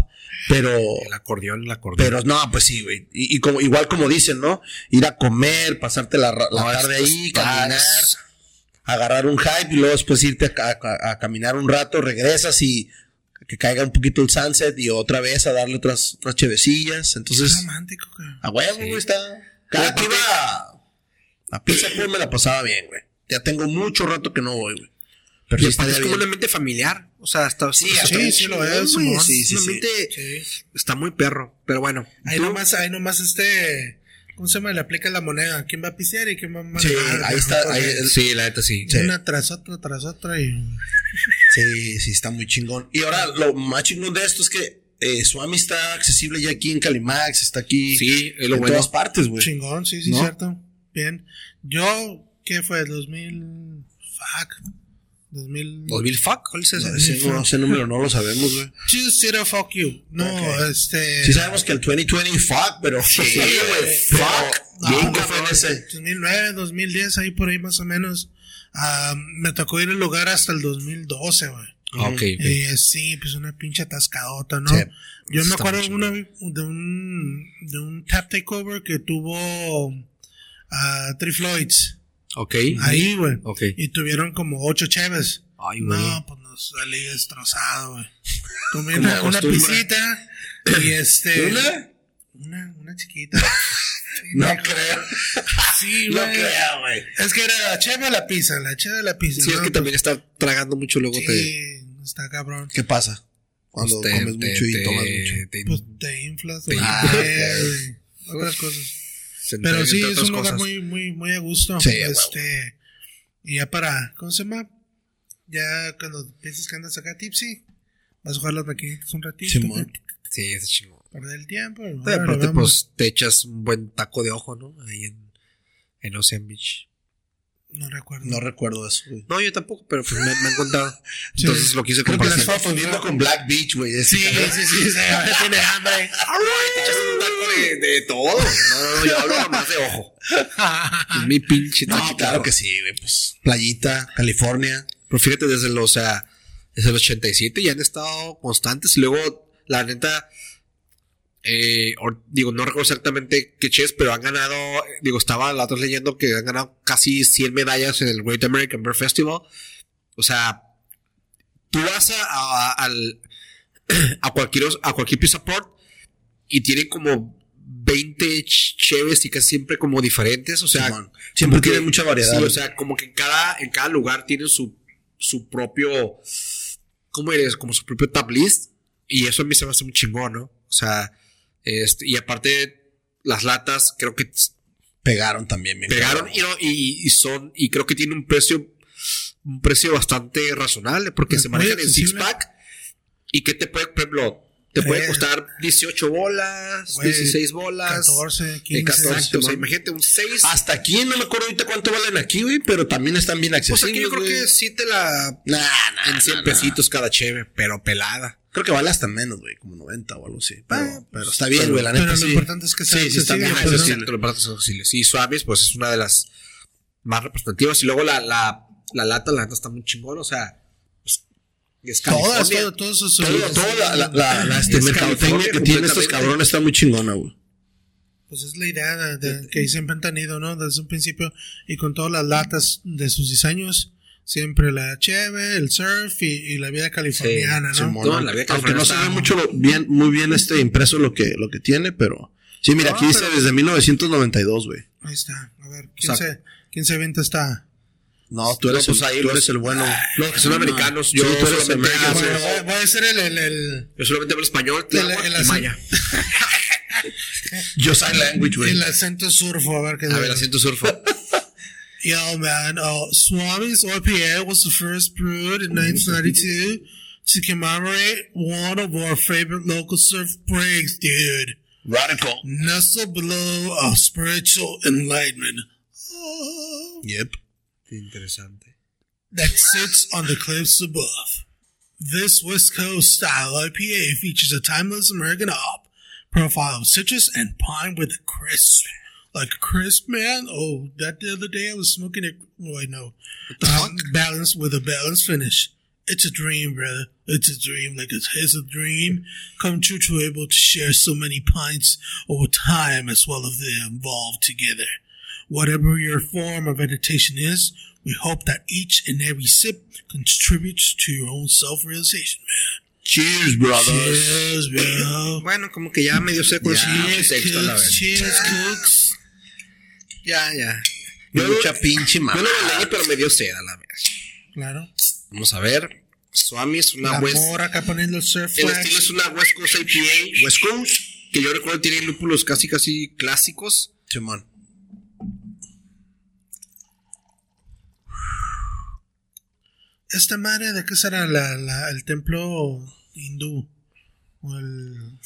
pero, 0.47 0.69
el 0.77 1.11
acordeón, 1.13 1.63
el 1.63 1.71
acordeón. 1.71 2.07
pero 2.07 2.21
no, 2.23 2.39
pues 2.51 2.65
sí, 2.65 2.83
güey. 2.83 3.07
Y, 3.11 3.35
y 3.35 3.39
como, 3.39 3.61
igual 3.61 3.87
como 3.87 4.07
dicen, 4.07 4.39
¿no? 4.39 4.61
Ir 4.91 5.07
a 5.07 5.15
comer, 5.17 5.79
pasarte 5.79 6.19
la, 6.19 6.31
ra- 6.31 6.49
la 6.51 6.61
No, 6.65 6.71
tarde 6.71 6.97
ahí, 6.97 7.31
caminar 7.31 7.79
agarrar 8.83 9.25
un 9.25 9.37
hype 9.37 9.71
y 9.73 9.77
luego 9.77 9.93
después 9.93 10.21
irte 10.23 10.45
a, 10.45 10.53
ca- 10.53 10.77
a- 10.81 11.11
a 11.11 11.19
caminar 11.19 11.55
un 11.55 11.67
rato, 11.67 11.99
regresas 12.01 12.61
y 12.61 12.89
que 13.47 13.57
caiga 13.57 13.83
un 13.83 13.91
poquito 13.91 14.21
el 14.21 14.29
sunset 14.29 14.77
y 14.77 14.89
otra 14.89 15.19
vez 15.19 15.47
a 15.47 15.53
darle 15.53 15.75
otras, 15.77 16.13
otras 16.17 16.35
chevecillas. 16.35 17.09
Es 17.11 17.15
Entonces, 17.15 17.57
romántico, 17.57 18.07
cabrón. 18.15 18.39
a 18.41 18.49
huevo, 18.51 18.75
Sí. 18.75 18.81
güey, 18.87 18.97
está. 18.99 19.15
Cada 19.69 19.95
que 19.95 20.03
iba 20.05 20.70
a, 21.51 21.57
a 21.57 21.63
Pizza 21.63 21.87
Port 21.95 22.09
me 22.09 22.17
la 22.19 22.29
pasaba 22.29 22.63
bien, 22.63 22.85
güey. 22.87 23.01
Ya 23.29 23.41
tengo 23.43 23.67
mucho 23.67 24.05
rato 24.05 24.33
que 24.33 24.41
no 24.41 24.55
voy, 24.55 24.75
güey. 24.75 24.91
Pero 25.49 25.61
Y 25.63 25.65
sí 25.65 25.69
es 25.71 25.75
como 25.77 25.87
bien. 25.89 26.13
un 26.13 26.21
ambiente 26.23 26.47
familiar. 26.47 27.09
O 27.19 27.27
sea, 27.27 27.45
está, 27.47 27.71
Sí, 27.73 27.85
está 27.89 28.07
sí, 28.07 28.31
sí 28.31 28.47
lo 28.47 28.63
es. 28.63 28.91
Simón. 28.93 29.19
Sí, 29.21 29.43
sí, 29.43 29.55
un 29.55 29.61
sí. 29.61 29.67
ambiente 29.69 30.09
Sí. 30.15 30.63
está 30.73 30.95
muy 30.95 31.11
perro. 31.11 31.53
Pero 31.65 31.81
bueno. 31.81 32.07
Ahí 32.25 32.37
tú- 32.37 32.43
nomás, 32.43 32.73
ahí 32.73 32.89
nomás 32.89 33.19
este. 33.19 33.99
¿Cómo 34.35 34.47
se 34.47 34.55
llama? 34.59 34.71
Le 34.73 34.79
aplica 34.79 35.09
la 35.09 35.19
moneda. 35.21 35.65
¿Quién 35.65 35.83
va 35.83 35.89
a 35.89 35.97
pisear 35.97 36.27
y 36.29 36.37
quién 36.37 36.55
va 36.55 36.61
a 36.61 36.63
Sí, 36.79 36.87
manejar? 36.87 37.23
ahí 37.25 37.37
está, 37.37 37.73
ahí- 37.73 38.07
Sí, 38.07 38.33
la 38.33 38.45
neta 38.45 38.61
sí. 38.61 38.85
Sí. 38.89 38.97
Una 38.99 39.23
tras 39.25 39.51
otra, 39.51 39.77
tras 39.77 40.05
otra 40.05 40.39
y. 40.39 40.51
Sí, 41.53 41.99
sí, 41.99 42.11
está 42.11 42.31
muy 42.31 42.47
chingón. 42.47 42.89
Y 42.93 43.01
ahora, 43.03 43.27
lo 43.27 43.53
más 43.53 43.83
chingón 43.83 44.13
de 44.13 44.23
esto 44.25 44.41
es 44.41 44.49
que 44.49 44.81
eh, 45.01 45.25
Swami 45.25 45.57
está 45.57 45.93
accesible 45.95 46.39
ya 46.41 46.51
aquí 46.51 46.71
en 46.71 46.79
Calimax, 46.79 47.41
está 47.41 47.59
aquí 47.59 47.97
Sí, 47.97 48.33
es 48.39 48.47
lo 48.49 48.55
en 48.55 48.61
bueno. 48.61 48.75
todas 48.75 48.87
partes, 48.89 49.27
güey. 49.27 49.43
Chingón, 49.43 49.85
sí, 49.85 50.01
sí, 50.01 50.11
¿No? 50.11 50.19
cierto. 50.19 50.57
Bien. 50.93 51.25
Yo, 51.63 52.25
¿qué 52.45 52.61
fue? 52.63 52.83
2000. 52.85 53.83
Fuck. 53.99 54.71
2000. 55.31 55.87
¿2000 55.87 56.19
fuck? 56.19 56.41
¿Cuál 56.49 56.63
es 56.63 56.73
ese? 56.73 56.89
No, 56.89 56.95
ese, 56.97 57.27
no, 57.27 57.41
ese 57.41 57.57
número 57.57 57.87
no 57.87 57.99
lo 58.01 58.09
sabemos, 58.09 58.53
güey. 58.53 58.71
Choose 58.87 59.11
zero, 59.19 59.45
fuck 59.45 59.69
you. 59.73 60.03
No, 60.11 60.25
Ok. 60.25 60.69
este. 60.69 61.23
Sí 61.25 61.33
sabemos 61.33 61.63
que 61.63 61.71
el 61.71 61.79
2020 61.79 62.37
fuck, 62.39 62.79
pero 62.81 63.01
Sí, 63.01 63.21
Sí, 63.23 63.39
güey, 63.39 63.97
fuck. 64.09 64.61
No, 64.81 64.89
Bien, 64.89 65.05
no, 65.05 65.11
¿qué 65.13 65.19
fue 65.21 65.37
ese? 65.51 65.81
2009, 65.93 66.53
2010, 66.53 67.17
ahí 67.19 67.31
por 67.31 67.49
ahí 67.49 67.59
más 67.59 67.79
o 67.79 67.85
menos. 67.85 68.29
Ah, 68.73 69.13
me 69.37 69.53
tocó 69.53 69.79
ir 69.79 69.89
al 69.89 69.99
lugar 69.99 70.27
hasta 70.27 70.51
el 70.53 70.61
2012, 70.61 71.47
güey. 71.47 71.65
Ah, 71.93 72.07
ok. 72.09 72.13
ok. 72.13 72.21
Y 72.21 72.61
eh, 72.63 72.77
sí, 72.77 73.15
pues 73.17 73.35
una 73.35 73.57
pinche 73.57 73.83
atascadota, 73.83 74.59
¿no? 74.59 74.69
Sí. 74.69 74.83
Yo 75.29 75.45
me 75.45 75.53
acuerdo 75.53 75.85
una- 75.87 76.11
de 76.11 76.61
un 76.61 77.45
de 77.61 77.79
un 77.79 78.05
tap 78.05 78.29
takeover 78.29 78.81
que 78.83 78.99
tuvo 78.99 79.93
a 80.71 81.15
Three 81.19 81.31
Floyds. 81.33 81.97
Ok. 82.35 82.55
Ahí, 82.81 83.15
güey. 83.15 83.37
Ok. 83.43 83.61
Y 83.77 83.89
tuvieron 83.89 84.31
como 84.33 84.65
ocho 84.65 84.87
cheves. 84.87 85.43
Ay, 85.57 85.81
güey. 85.81 85.99
No, 85.99 86.25
pues 86.27 86.39
nos 86.39 86.69
salí 86.79 86.99
destrozado, 87.03 87.93
güey. 87.93 88.05
Como 88.71 88.87
una, 88.87 89.21
una 89.23 89.41
pisita 89.41 90.29
y 90.81 90.91
este. 90.91 91.47
¿Una? 91.47 91.89
Una, 92.33 92.75
una 92.79 92.95
chiquita. 92.95 93.37
Sí, 94.21 94.27
No 94.35 94.45
creo. 94.61 95.03
Sí, 95.79 96.07
No 96.11 96.21
güey. 96.21 96.33
creo, 96.33 96.79
güey. 96.81 97.03
Es 97.17 97.33
que 97.33 97.43
era 97.43 97.53
la 97.69 97.79
cheve 97.79 98.05
a 98.05 98.09
la 98.11 98.27
pizza, 98.27 98.59
la 98.59 98.75
cheve 98.75 98.99
a 98.99 99.03
la 99.03 99.17
pizza. 99.17 99.41
Sí, 99.41 99.49
es 99.49 99.55
¿no? 99.57 99.63
que 99.63 99.71
también 99.71 99.95
estar 99.95 100.21
tragando 100.37 100.75
mucho 100.75 100.99
luego 100.99 101.17
te... 101.25 101.25
Sí, 101.43 101.59
está 102.03 102.29
cabrón. 102.29 102.67
¿Qué 102.73 102.83
pasa? 102.83 103.23
Cuando 103.71 103.99
pues, 104.01 104.13
te- 104.13 104.19
comes 104.19 104.39
te- 104.39 104.47
mucho 104.49 104.65
y 104.65 104.71
te- 104.73 104.83
tomas 104.83 105.03
mucho. 105.03 105.35
te- 105.49 105.65
Pues 105.65 105.81
te 105.99 106.23
inflas, 106.23 106.65
Te 106.65 106.73
inflas. 106.75 107.61
Otras 108.27 108.55
cosas. 108.57 108.93
Se 109.51 109.59
Pero 109.59 109.85
sí, 109.85 110.01
es 110.03 110.17
un 110.17 110.31
lugar 110.31 110.57
muy, 110.57 110.81
muy, 110.81 111.11
muy 111.11 111.33
a 111.33 111.39
gusto. 111.39 111.79
Sí, 111.79 111.89
este, 111.89 112.75
y 113.43 113.55
ya 113.55 113.69
para, 113.69 114.13
¿cómo 114.15 114.31
se 114.31 114.43
llama? 114.43 114.69
Ya 115.47 115.95
cuando 115.99 116.33
piensas 116.37 116.67
que 116.67 116.75
andas 116.77 116.97
acá 116.97 117.17
tipsy, 117.17 117.65
vas 118.23 118.37
a 118.37 118.39
jugar 118.39 118.53
las 118.53 118.65
maquinitas 118.65 119.13
un 119.13 119.21
ratito. 119.21 119.51
Simón. 119.51 119.91
Sí, 120.29 120.53
es 120.53 120.69
chingón. 120.69 121.01
Perder 121.11 121.39
el 121.39 121.47
tiempo. 121.47 121.83
aparte, 121.85 122.49
pues 122.49 122.91
te 122.95 123.07
echas 123.07 123.43
un 123.43 123.65
buen 123.65 123.89
taco 123.89 124.23
de 124.23 124.31
ojo, 124.31 124.55
¿no? 124.55 124.73
Ahí 124.87 125.03
en, 125.03 125.31
en 125.99 126.15
Ocean 126.15 126.47
Beach. 126.47 126.87
No 127.73 127.89
recuerdo. 127.89 128.25
No 128.25 128.39
recuerdo 128.39 128.85
eso, 128.87 129.03
güey. 129.09 129.25
No, 129.29 129.39
yo 129.39 129.53
tampoco, 129.53 129.85
pero 129.87 130.03
pues 130.03 130.19
me, 130.19 130.25
me 130.25 130.47
han 130.47 130.55
contado. 130.55 130.93
Sí. 131.35 131.45
Entonces 131.45 131.73
lo 131.73 131.83
quise 131.83 132.03
Creo 132.03 132.17
que 132.19 132.27
estaba 132.27 132.53
confundiendo 132.53 132.99
con 132.99 133.17
Black 133.17 133.47
Beach, 133.47 133.75
güey. 133.75 133.91
Sí, 134.03 134.17
sí, 134.17 134.65
sí, 134.65 134.91
sí, 134.91 134.99
ahora 134.99 135.37
tiene 135.39 135.57
hambre. 135.57 136.03
Echas 136.03 136.95
un 137.13 137.19
taco 137.19 137.51
de, 137.55 137.75
de 137.77 138.01
todo. 138.01 138.37
No, 138.37 138.95
no, 138.95 139.05
yo 139.05 139.19
hablo 139.19 139.41
nomás 139.43 139.69
de 139.69 139.77
ojo. 139.77 140.15
Es 141.21 141.27
mi 141.27 141.39
pinche 141.39 141.85
No, 141.87 142.17
claro 142.17 142.41
que 142.41 142.51
sí, 142.51 142.79
güey. 142.81 142.93
Pues, 142.95 143.37
playita, 143.43 144.07
California. 144.15 144.85
Pero 145.07 145.19
fíjate, 145.19 145.47
desde 145.47 145.69
los, 145.69 145.91
o 145.91 145.93
sea, 145.93 146.25
desde 146.75 146.89
el 146.89 146.95
87 146.95 147.63
ya 147.63 147.71
han 147.71 147.79
estado 147.79 148.37
constantes. 148.39 148.97
Y 148.97 149.01
luego, 149.01 149.47
la 149.67 149.83
neta, 149.83 150.29
eh, 151.43 151.95
or- 151.99 152.23
digo, 152.27 152.51
no 152.51 152.65
recuerdo 152.65 152.83
exactamente 152.83 153.55
qué 153.59 153.69
chess, 153.69 153.93
pero 153.93 154.13
han 154.13 154.21
ganado, 154.21 154.55
digo, 155.01 155.17
estaba 155.17 155.51
la 155.53 155.63
otra 155.65 155.77
leyendo 155.77 156.17
que 156.17 156.33
han 156.35 156.45
ganado 156.45 156.79
casi 156.83 157.23
100 157.23 157.53
medallas 157.53 158.01
en 158.01 158.09
el 158.09 158.23
Great 158.23 158.43
American 158.43 158.83
Beer 158.83 158.95
Festival. 158.95 159.39
O 160.15 160.23
sea, 160.23 160.61
tú 161.69 161.79
vas 161.79 162.11
a, 162.11 162.23
a- 162.23 162.71
al, 162.73 163.21
a 164.21 164.31
cualquier, 164.33 164.65
a 164.83 164.93
cualquier 164.93 165.19
pizza 165.19 165.43
port 165.43 165.67
y 166.47 166.61
tiene 166.61 166.87
como 166.87 167.39
20 167.55 168.25
ch- 168.45 168.75
cheves 168.77 169.25
y 169.25 169.29
casi 169.29 169.47
siempre 169.49 169.77
como 169.77 170.01
diferentes. 170.01 170.61
O 170.63 170.67
sea. 170.67 170.89
Siempre 171.33 171.59
tiene 171.61 171.79
mucha 171.79 172.03
variedad. 172.03 172.37
Sí, 172.37 172.43
o 172.43 172.49
sea, 172.49 172.75
como 172.75 172.95
que 172.95 173.05
en 173.05 173.13
cada, 173.13 173.55
en 173.59 173.69
cada 173.69 173.87
lugar 173.89 174.25
tiene 174.25 174.47
su, 174.47 174.77
su 175.17 175.49
propio, 175.49 176.19
¿cómo 177.09 177.31
eres? 177.31 177.55
Como 177.55 177.73
su 177.73 177.85
propio 177.85 178.09
tab 178.09 178.29
list. 178.29 178.71
Y 179.07 179.27
eso 179.27 179.41
a 179.41 179.45
mí 179.45 179.55
se 179.55 179.65
me 179.65 179.71
hace 179.71 179.83
muy 179.85 179.93
chingón, 179.93 180.33
¿no? 180.33 180.43
O 180.43 180.71
sea, 180.71 181.11
este, 181.63 182.07
y 182.07 182.15
aparte, 182.17 182.93
las 183.23 183.43
latas 183.43 183.93
creo 183.97 184.15
que 184.15 184.29
Pegaron 185.03 185.47
también. 185.47 185.79
bien 185.79 185.89
pegaron 185.89 186.29
y, 186.33 186.39
no- 186.39 186.57
y, 186.59 187.05
y 187.05 187.09
son, 187.09 187.51
y 187.55 187.69
creo 187.69 187.85
que 187.87 187.95
tienen 187.95 188.17
un 188.19 188.27
precio, 188.27 188.71
un 189.43 189.61
precio 189.61 189.93
bastante 189.93 190.53
razonable 190.53 191.11
porque 191.11 191.37
Es 191.37 191.41
se 191.43 191.49
manejan 191.49 191.79
en 191.79 191.89
six 191.89 192.13
pack. 192.13 192.49
Y 193.31 193.43
que 193.43 193.53
te 193.53 193.65
puede, 193.67 193.87
por 193.87 193.99
ejemplo, 193.99 194.43
te 194.73 194.81
puede 194.83 195.03
Eh. 195.03 195.07
costar 195.07 195.45
18 195.61 196.09
bolas, 196.09 196.93
Güey, 196.93 197.07
16 197.09 197.51
bolas. 197.51 197.91
14, 197.91 198.55
eh, 198.55 198.61
15. 198.63 198.83
14, 199.03 199.37
o 199.37 199.41
sea, 199.41 199.53
imagínate 199.53 199.91
un 199.91 200.01
6. 200.01 200.43
Hasta 200.45 200.73
aquí 200.73 201.03
no 201.05 201.17
me 201.17 201.23
acuerdo 201.25 201.45
ahorita 201.47 201.65
cuánto 201.65 201.91
valen 201.91 202.17
aquí, 202.17 202.41
güey, 202.43 202.59
pero 202.59 202.87
también 202.87 203.17
están 203.17 203.41
bien 203.41 203.51
Pues 203.51 203.69
accesibles. 203.69 203.93
aquí 203.95 204.01
yo 204.03 204.09
creo 204.09 204.21
güey. 204.21 204.33
que 204.33 204.47
sí 204.47 204.69
te 204.69 204.85
la. 204.85 205.41
Nah, 205.45 205.57
nah, 205.57 206.15
en 206.15 206.21
100 206.21 206.35
nah, 206.37 206.41
nah. 206.41 206.45
pesitos 206.45 206.89
cada 206.89 207.09
cheve, 207.09 207.45
pero 207.45 207.83
pelada. 207.83 208.37
Creo 208.53 208.65
que 208.65 208.71
vale 208.71 208.89
hasta 208.89 209.07
menos, 209.07 209.39
güey, 209.39 209.55
como 209.55 209.75
90 209.77 210.17
o 210.17 210.25
algo 210.25 210.37
así. 210.39 210.55
Pero, 210.67 210.81
Ah, 210.81 211.03
pero 211.11 211.29
está 211.29 211.47
bien, 211.47 211.61
pero- 211.61 211.73
güey, 211.73 211.83
la 211.85 211.91
pero 211.93 212.03
neta 212.05 212.15
lo 212.17 212.21
sí. 212.21 212.27
importante 212.31 212.65
es 212.65 212.75
que 212.75 212.83
sea 212.85 212.99
Sí, 213.01 213.11
sí, 213.11 213.17
está 213.19 213.35
bien 213.35 213.53
pues. 213.63 213.81
Exacto, 213.81 214.11
los 214.11 214.21
baratos 214.21 214.43
son 214.43 214.53
auxilios. 214.53 214.93
Y 214.93 215.03
Suaves, 215.05 215.43
pues 215.45 215.61
es 215.61 215.75
una 215.75 215.89
de 215.89 215.95
las 215.97 216.27
más 217.03 217.23
representativas. 217.23 217.81
Y 217.81 217.85
luego 217.85 218.03
la, 218.03 218.19
la, 218.19 218.67
la 218.93 219.05
lata, 219.05 219.31
la 219.31 219.43
neta 219.43 219.53
está 219.53 219.69
muy 219.69 219.83
chingón. 219.85 220.17
O 220.19 220.23
sea, 220.25 220.60
es 221.83 222.01
Todas, 222.01 222.49
todo, 222.49 222.71
todos 222.73 222.97
esos. 222.97 223.15
Todo, 223.17 223.39
todo 223.51 223.65
la, 224.13 224.45
la, 224.45 224.59
este, 224.59 224.77
Es 224.77 224.83
mercadotecnia 224.83 225.29
California 225.29 225.51
que 225.51 225.59
tienen 225.61 225.85
estos 225.85 226.07
cabrones 226.07 226.47
está 226.47 226.59
muy 226.59 226.71
chingona, 226.71 227.13
güey. 227.13 227.35
Pues 228.29 228.43
es 228.43 228.55
la 228.55 228.67
idea 228.67 228.95
de- 228.95 229.17
de- 229.17 229.47
que 229.49 229.67
siempre 229.67 229.93
han 229.93 230.01
tenido, 230.01 230.39
¿no? 230.39 230.55
Desde 230.55 230.79
un 230.81 230.87
principio. 230.87 231.33
Y 231.67 231.75
con 231.77 231.93
todas 231.93 232.11
las 232.11 232.23
latas 232.25 232.81
de 232.83 233.09
sus 233.09 233.29
diseños. 233.29 233.93
Siempre 234.23 234.71
la 234.71 234.97
cheve, 234.99 235.57
el 235.57 235.71
surf 235.71 236.21
y, 236.21 236.27
y 236.27 236.57
la 236.59 236.69
vida 236.69 236.91
californiana, 236.91 237.69
¿no? 237.69 237.73
Simón, 237.73 238.07
No, 238.07 238.21
la 238.21 238.31
vida 238.31 238.45
Aunque 238.49 238.73
no 238.73 238.85
se 238.85 238.95
ve 238.95 239.09
mucho 239.09 239.35
lo- 239.35 239.49
bien, 239.51 239.87
muy 239.89 240.09
bien 240.11 240.31
este 240.31 240.59
impreso 240.61 240.99
lo 240.99 241.13
que, 241.13 241.33
lo 241.37 241.49
que 241.49 241.59
tiene, 241.59 241.91
pero. 241.91 242.31
Sí, 242.61 242.75
mira, 242.75 242.91
No, 242.91 242.95
aquí 242.97 243.07
dice 243.07 243.25
desde 243.35 243.51
1992, 243.51 244.67
güey. 244.67 244.79
Ahí 245.01 245.13
está. 245.15 245.51
A 245.59 245.67
ver, 245.69 245.89
¿quién, 245.97 246.11
O 246.11 246.15
sea- 246.15 246.27
se, 246.27 246.41
¿quién 246.71 246.85
se 246.85 246.93
avienta 246.93 247.19
esta? 247.19 247.65
No, 248.31 248.57
tú 248.59 248.69
eres, 248.69 248.85
pues 248.85 248.99
el, 249.01 249.07
ahí 249.07 249.17
tú 249.17 249.23
los- 249.27 249.33
eres 249.33 249.49
el 249.49 249.57
bueno. 249.59 249.85
Los 250.17 250.31
que 250.31 250.39
son 250.39 250.53
americanos, 250.53 251.09
Sí, 251.09 251.17
yo 251.17 251.23
tú 251.37 251.47
eres 251.47 251.63
solamente, 251.65 251.97
Bueno, 251.97 252.19
sí. 252.19 252.25
voy, 252.25 252.49
a- 252.57 252.63
voy 252.63 252.73
a 252.73 252.79
hacer 252.81 253.03
el, 253.03 253.19
el, 253.19 253.37
el, 253.37 253.89
yo 253.97 254.05
solamente 254.05 254.33
hablo 254.33 254.43
español, 254.43 254.87
tláhuac 254.89 255.23
y 255.25 255.27
acento- 255.27 255.45
maya. 255.47 255.77
Yo 257.77 257.93
sign 257.95 258.17
language, 258.17 258.55
güey. 258.57 258.71
el 258.71 258.83
acento 258.83 259.29
surfo. 259.31 259.75
A 259.77 259.81
ver 259.81 259.97
qué 259.97 260.05
A 260.05 260.17
ver, 260.19 260.31
asiento 260.31 260.59
surfo. 260.59 260.87
Yo, 262.03 262.37
man, 262.37 262.77
uh, 262.79 263.07
Swami's 263.11 263.83
IPA 263.83 264.45
was 264.45 264.63
the 264.63 264.71
first 264.71 265.15
brewed 265.15 265.61
in 265.61 265.75
1992 265.75 266.79
to 267.27 267.41
commemorate 267.41 268.29
one 268.33 268.79
of 268.79 268.95
our 268.95 269.15
favorite 269.15 269.65
local 269.67 269.97
surf 269.97 270.29
breaks, 270.47 270.97
dude. 270.97 271.55
Radical. 271.85 272.39
Nestled 272.43 273.13
below 273.13 273.75
a 273.81 273.95
spiritual 273.95 274.79
enlightenment 274.85 275.59
oh, 276.13 277.01
Yep. 277.03 277.33
Interesante. 277.91 278.73
that 279.31 279.49
sits 279.49 280.07
on 280.13 280.25
the 280.25 280.35
cliffs 280.35 280.81
above. 280.81 281.45
This 281.99 282.43
West 282.43 282.75
Coast 282.75 283.09
style 283.13 283.53
IPA 283.53 284.13
features 284.13 284.51
a 284.51 284.59
timeless 284.61 285.11
American 285.11 285.49
hop 285.49 285.87
profile 286.31 286.77
of 286.79 286.87
citrus 286.87 287.29
and 287.35 287.57
pine 287.59 287.95
with 287.95 288.09
a 288.11 288.23
crisp. 288.25 288.85
Like 289.33 289.53
a 289.53 289.59
crisp, 289.59 290.05
man. 290.07 290.47
Oh, 290.49 290.89
that 290.97 291.19
the 291.19 291.31
other 291.31 291.47
day 291.47 291.69
I 291.71 291.75
was 291.75 291.93
smoking 291.93 292.23
it. 292.23 292.35
Wait, 292.59 292.89
no. 292.89 293.13
Um, 293.63 293.95
balanced 294.11 294.59
with 294.59 294.73
a 294.73 294.81
balanced 294.81 295.25
finish. 295.25 295.71
It's 296.07 296.25
a 296.25 296.31
dream, 296.31 296.73
brother. 296.75 297.05
It's 297.27 297.49
a 297.49 297.59
dream. 297.59 297.95
Like 297.95 298.11
it's, 298.11 298.29
it's 298.35 298.55
a 298.55 298.63
dream 298.63 299.23
come 299.61 299.79
true 299.79 299.99
to 299.99 300.17
be 300.17 300.25
able 300.25 300.47
to 300.47 300.53
share 300.53 300.91
so 300.91 301.13
many 301.13 301.39
pints 301.39 301.97
over 302.27 302.47
time 302.47 303.07
as 303.07 303.25
well 303.27 303.45
as 303.45 303.59
they 303.59 303.73
involved 303.87 304.41
together. 304.41 304.89
Whatever 305.51 305.99
your 305.99 306.21
form 306.21 306.67
of 306.69 306.77
meditation 306.77 307.35
is, 307.37 307.73
we 308.05 308.15
hope 308.23 308.45
that 308.45 308.61
each 308.69 309.03
and 309.05 309.21
every 309.21 309.43
sip 309.59 309.83
contributes 310.09 310.95
to 311.05 311.11
your 311.11 311.27
own 311.29 311.47
self-realization, 311.49 312.39
man. 312.41 312.87
Cheers, 313.03 313.55
brothers. 313.57 313.87
Cheers, 313.89 314.69
bro. 314.71 315.41
Bueno, 315.43 315.69
como 315.73 315.91
que 315.91 316.03
ya 316.03 316.19
medio 316.21 316.43
seco 316.43 316.71
Ya, 316.71 316.79
el 317.17 317.23
Cheers, 317.25 317.53
la 317.55 317.73
cooks. 317.73 317.81
vez. 317.83 317.91
Cheers, 317.99 318.39
cooks. 318.49 319.11
Ya, 320.23 320.53
ya. 320.53 320.81
Yo 321.33 321.47
Mucha 321.47 321.73
pinche 321.73 322.19
Yo 322.19 322.23
mamá. 322.25 322.41
no 322.41 322.47
lo 322.47 322.77
leí, 322.77 322.85
pero 322.89 323.03
me 323.05 323.15
dio 323.17 323.29
sed 323.29 323.49
a 323.51 323.61
la 323.63 323.75
vez. 323.77 324.03
Claro. 324.53 324.89
Vamos 325.31 325.53
a 325.53 325.59
ver. 325.59 326.03
Swami 326.33 326.79
es 326.79 326.93
una 326.93 327.19
West. 327.19 327.35
mora 327.35 327.65
acá 327.65 327.81
poniendo 327.81 328.15
el 328.17 328.23
surf 328.23 328.57
El 328.57 328.69
estilo 328.69 328.99
es 328.99 329.09
una 329.09 329.27
West 329.29 329.53
Coast 329.55 329.75
IPA. 329.81 330.45
West 330.45 330.59
Coast. 330.61 330.95
Que 331.33 331.41
yo 331.41 331.51
recuerdo 331.51 331.81
tiene 331.81 332.01
lúpulos 332.03 332.45
casi, 332.45 332.67
casi 332.69 333.09
clásicos. 333.17 333.91
Simón. 334.09 334.45
Esta 340.13 340.37
madre, 340.37 340.73
¿de 340.73 340.83
qué 340.85 340.95
será 340.95 341.25
la, 341.27 341.55
la- 341.57 341.89
el 341.89 342.03
templo 342.03 342.79
hindú? 343.13 343.67
O 344.41 344.57
el. 344.57 345.19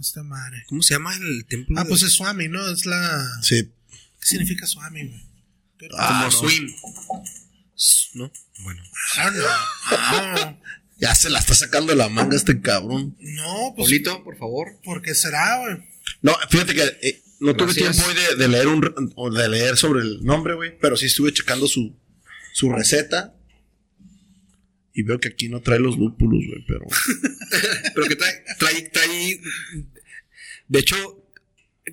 Esta 0.00 0.22
madre. 0.22 0.64
¿Cómo 0.68 0.82
se 0.82 0.94
llama 0.94 1.14
el 1.16 1.46
templo? 1.46 1.76
Ah, 1.78 1.84
de- 1.84 1.88
pues 1.88 2.02
es 2.02 2.12
Swami, 2.12 2.48
¿no? 2.48 2.68
Es 2.70 2.86
la. 2.86 3.26
Sí. 3.42 3.70
¿Qué 4.20 4.26
significa 4.26 4.66
Swami, 4.66 5.06
güey? 5.08 5.20
Como 5.78 5.92
Ah, 5.98 6.22
no. 6.24 6.30
swim. 6.30 6.68
¿No? 8.14 8.32
Bueno. 8.62 8.82
Ah, 9.18 9.30
no. 9.30 9.42
Ah, 9.90 10.56
Ya 10.98 11.14
se 11.14 11.28
la 11.28 11.38
está 11.38 11.54
sacando 11.54 11.92
de 11.92 11.96
la 11.96 12.08
manga 12.08 12.34
este 12.36 12.60
cabrón. 12.60 13.14
no, 13.20 13.74
pues. 13.76 13.88
Polito, 13.88 14.24
por 14.24 14.38
favor. 14.38 14.78
¿Por 14.82 15.02
qué 15.02 15.14
será, 15.14 15.58
güey? 15.60 15.76
No, 16.22 16.34
fíjate 16.50 16.74
que 16.74 16.82
eh, 17.02 17.22
no 17.40 17.54
tuve 17.54 17.74
tiempo 17.74 18.02
hoy 18.08 18.14
de, 18.14 18.36
de 18.36 18.48
leer 18.48 18.66
un 18.68 18.80
de 19.34 19.48
leer 19.48 19.76
sobre 19.76 20.00
el 20.00 20.24
nombre, 20.24 20.54
güey, 20.54 20.78
pero 20.78 20.96
sí 20.96 21.06
estuve 21.06 21.32
checando 21.34 21.66
su, 21.68 21.94
su 22.54 22.72
receta. 22.72 23.34
Y 24.98 25.02
veo 25.02 25.20
que 25.20 25.28
aquí 25.28 25.48
no 25.50 25.60
trae 25.60 25.78
los 25.78 25.98
lúpulos, 25.98 26.42
güey, 26.48 26.64
pero. 26.66 26.86
Pero 27.94 28.06
que 28.08 28.16
trae, 28.16 28.44
trae, 28.58 28.82
trae. 28.88 29.40
De 30.68 30.78
hecho, 30.80 30.96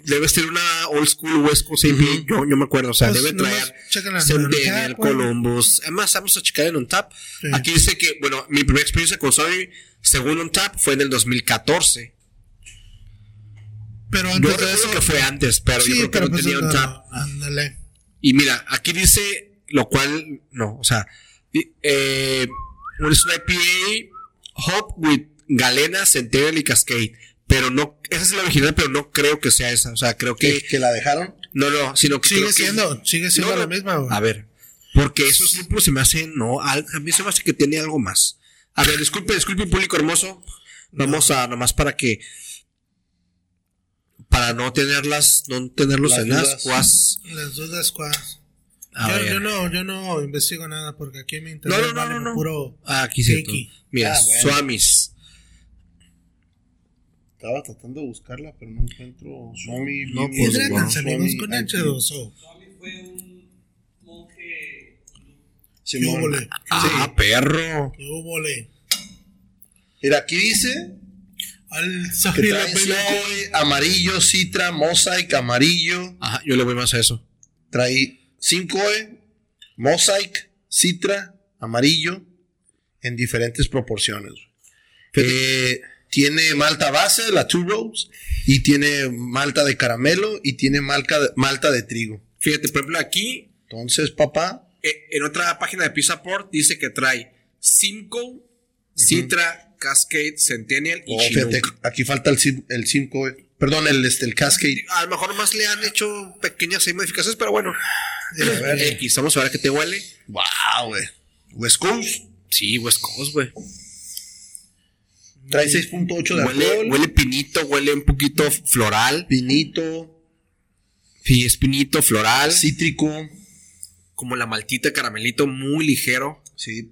debe 0.05 0.27
ser 0.29 0.45
una 0.45 0.87
old 0.87 1.07
school 1.07 1.45
West 1.45 1.67
Coast 1.67 1.83
yo, 1.85 2.45
yo 2.49 2.57
me 2.57 2.63
acuerdo. 2.63 2.91
O 2.91 2.93
sea, 2.93 3.09
Pues, 3.09 3.21
debe 3.23 3.37
traer 3.37 3.73
Centennial. 4.21 4.95
Columbus. 4.95 5.81
Además, 5.83 6.13
vamos 6.13 6.37
a 6.37 6.41
checar 6.41 6.67
en 6.67 6.77
Untap. 6.77 7.11
Sí. 7.41 7.47
Aquí 7.53 7.73
dice 7.73 7.97
que, 7.97 8.17
bueno, 8.21 8.45
mi 8.49 8.63
primera 8.63 8.81
experiencia 8.81 9.17
con 9.19 9.31
Sony, 9.33 9.67
según 10.01 10.39
Untap, 10.39 10.77
fue 10.79 10.93
en 10.93 11.01
el 11.01 11.09
2014. 11.09 12.15
Pero 14.09 14.29
Yo 14.29 14.35
antes 14.35 14.51
de 14.51 14.57
recuerdo 14.57 14.75
eso. 14.75 14.91
que 14.91 15.01
fue 15.01 15.21
antes, 15.21 15.59
pero 15.61 15.79
yo 15.79 15.85
sí, 15.85 15.91
creo 15.91 16.03
que 16.03 16.09
pero 16.11 16.25
no 16.25 16.31
pues. 16.31 16.43
tenía 16.43 16.59
no, 16.59 16.65
Untap. 16.67 17.05
ándale. 17.11 17.77
Y 18.21 18.33
mira, 18.33 18.63
aquí 18.69 18.93
dice 18.93 19.61
lo 19.69 19.89
cual, 19.89 20.41
no, 20.51 20.77
o 20.77 20.83
sea, 20.83 21.05
eh, 21.81 22.47
es 22.99 23.25
una 23.25 23.35
IPA 23.35 24.15
Hop 24.55 24.93
with 24.97 25.21
Galena, 25.47 26.05
Centennial 26.05 26.57
y 26.57 26.63
Cascade. 26.63 27.13
Pero 27.47 27.69
no, 27.69 27.99
esa 28.09 28.21
es 28.23 28.31
la 28.31 28.43
original, 28.43 28.73
pero 28.73 28.89
no 28.89 29.11
creo 29.11 29.39
que 29.39 29.51
sea 29.51 29.71
esa. 29.71 29.91
O 29.91 29.97
sea, 29.97 30.17
creo 30.17 30.35
¿Que, 30.35 30.61
que, 30.61 30.67
que 30.67 30.79
la 30.79 30.91
dejaron? 30.91 31.35
no, 31.53 31.69
no, 31.69 31.95
sino 31.95 32.19
que 32.21 32.29
Sigue 32.29 32.41
creo 32.41 32.53
que- 32.53 32.63
siendo, 32.63 33.05
sigue 33.05 33.29
siendo 33.31 33.51
No, 33.53 33.59
la 33.59 33.67
misma, 33.67 33.97
güey. 33.97 34.15
A 34.15 34.19
ver, 34.19 34.47
porque 34.93 35.27
esos 35.27 35.55
lúpulos 35.57 35.83
se 35.83 35.91
me 35.91 36.01
hacen, 36.01 36.33
no, 36.35 36.61
al- 36.61 36.85
a 36.93 36.99
mí 36.99 37.11
se 37.11 37.21
me 37.23 37.29
hace 37.29 37.43
que 37.43 37.53
tiene 37.53 37.79
algo 37.79 37.99
más. 37.99 38.39
A 38.73 38.83
ver, 38.85 38.97
disculpe, 38.97 39.35
disculpe, 39.35 39.67
público 39.67 39.95
hermoso. 39.97 40.43
Vamos 40.91 41.29
a, 41.31 41.47
nomás 41.47 41.73
para 41.73 41.95
que, 41.95 42.19
para 44.29 44.53
no 44.53 44.71
tenerlas, 44.73 45.43
no 45.47 45.69
tenerlos 45.71 46.11
Las 46.11 46.19
en 46.21 46.29
las 46.29 46.63
cuas. 46.63 47.19
Las 47.25 47.55
dudas, 47.55 47.91
cuas. 47.91 48.39
A 48.95 49.21
Yo, 49.25 49.39
no, 49.39 49.71
yo 49.71 49.83
no 49.83 50.21
investigo 50.23 50.67
nada 50.67 50.95
porque 50.97 51.19
aquí 51.19 51.41
me 51.41 51.49
No, 51.49 51.55
interesa 51.55 51.81
no, 51.81 51.93
no, 51.93 52.09
no, 52.09 52.19
no. 52.19 52.33
puro. 52.35 52.77
Ah, 52.85 53.03
aquí 53.03 53.23
sí. 53.23 53.43
Mira, 53.91 54.13
Ah, 54.15 54.19
bueno. 54.25 54.41
Swamis. 54.41 55.09
Estaba 57.37 57.61
tratando 57.63 57.99
de 58.01 58.07
buscarla, 58.07 58.53
pero 58.57 58.71
no 58.71 58.81
encuentro 58.83 59.51
Swami. 59.65 60.05
No, 60.13 60.27
pues, 60.29 60.53
Swami, 60.53 60.69
bueno. 60.69 60.89
salimos 60.91 61.35
con 61.37 61.49
Swami, 61.49 61.63
H2O. 61.65 62.01
Swami 62.39 62.65
fue 62.79 62.99
un 63.03 63.49
monje 64.03 64.99
Simón. 65.83 66.21
¿Qué 66.31 66.37
hubo, 66.37 66.47
Ah, 66.71 67.13
perro. 67.17 67.91
¿Qué 67.97 68.03
hubo, 68.05 68.39
le? 68.39 68.69
Mira, 70.01 70.19
aquí 70.19 70.35
dice 70.37 70.95
Al 71.69 72.09
que 72.35 72.47
trae 72.49 73.49
amarillo, 73.53 74.21
citra, 74.21 74.71
mosaic, 74.71 75.33
amarillo. 75.33 76.15
Ajá, 76.21 76.41
yo 76.45 76.55
le 76.55 76.63
voy 76.63 76.75
más 76.75 76.93
a 76.93 76.99
eso. 76.99 77.25
Trae 77.71 78.19
5E, 78.43 79.19
mosaic, 79.77 80.49
citra, 80.69 81.33
amarillo, 81.59 82.25
en 83.01 83.15
diferentes 83.15 83.69
proporciones. 83.69 84.33
Eh, 85.13 85.79
tiene 86.09 86.53
malta 86.55 86.91
base, 86.91 87.31
la 87.31 87.47
Two 87.47 87.63
Roads, 87.63 88.09
y 88.45 88.61
tiene 88.61 89.09
malta 89.09 89.63
de 89.63 89.77
caramelo 89.77 90.41
y 90.43 90.53
tiene 90.53 90.81
malta 90.81 91.19
de, 91.19 91.29
malta 91.37 91.71
de 91.71 91.83
trigo. 91.83 92.21
Fíjate, 92.39 92.67
por 92.69 92.81
ejemplo, 92.81 92.99
aquí, 92.99 93.55
Entonces, 93.69 94.11
papá, 94.11 94.67
eh, 94.83 95.05
en 95.11 95.23
otra 95.23 95.57
página 95.57 95.83
de 95.83 95.91
Pizza 95.91 96.21
Port, 96.21 96.51
dice 96.51 96.77
que 96.77 96.89
trae 96.89 97.33
Simcoe, 97.59 98.43
Citra, 98.95 99.75
Cascade, 99.79 100.35
Centennial 100.37 101.01
y 101.07 101.15
oh, 101.15 101.19
fíjate, 101.19 101.61
aquí 101.81 102.03
falta 102.03 102.29
el 102.29 102.37
5, 102.37 103.27
perdón, 103.57 103.87
el, 103.87 104.05
este, 104.05 104.25
el 104.25 104.35
Cascade. 104.35 104.85
A 104.89 105.03
lo 105.05 105.11
mejor 105.11 105.33
más 105.35 105.53
le 105.55 105.65
han 105.65 105.83
hecho 105.83 106.35
pequeñas 106.41 106.87
modificaciones, 106.93 107.37
pero 107.37 107.51
bueno. 107.51 107.73
A 108.41 108.45
ver. 108.61 108.81
X, 108.93 109.15
vamos 109.17 109.35
a 109.37 109.43
ver 109.43 109.51
qué 109.51 109.57
te 109.59 109.69
huele. 109.69 110.01
Wow, 110.27 110.87
güey. 110.87 111.03
West 111.53 111.77
Coast. 111.77 112.25
Sí, 112.49 112.77
West 112.77 112.99
Coast, 113.01 113.33
güey. 113.33 113.51
Trae 115.49 115.67
6.8 115.67 116.35
de 116.37 116.43
Huele, 116.45 116.65
alcohol. 116.69 116.91
huele 116.91 117.07
pinito, 117.09 117.65
huele 117.65 117.93
un 117.93 118.03
poquito 118.03 118.49
floral. 118.51 119.25
Pinito, 119.27 120.09
Sí, 121.25 121.45
es 121.45 121.57
pinito, 121.57 122.01
floral. 122.01 122.51
cítrico. 122.51 123.09
Como 124.15 124.35
la 124.35 124.45
maltita 124.45 124.91
caramelito, 124.93 125.47
muy 125.47 125.85
ligero. 125.85 126.41
Sí. 126.55 126.91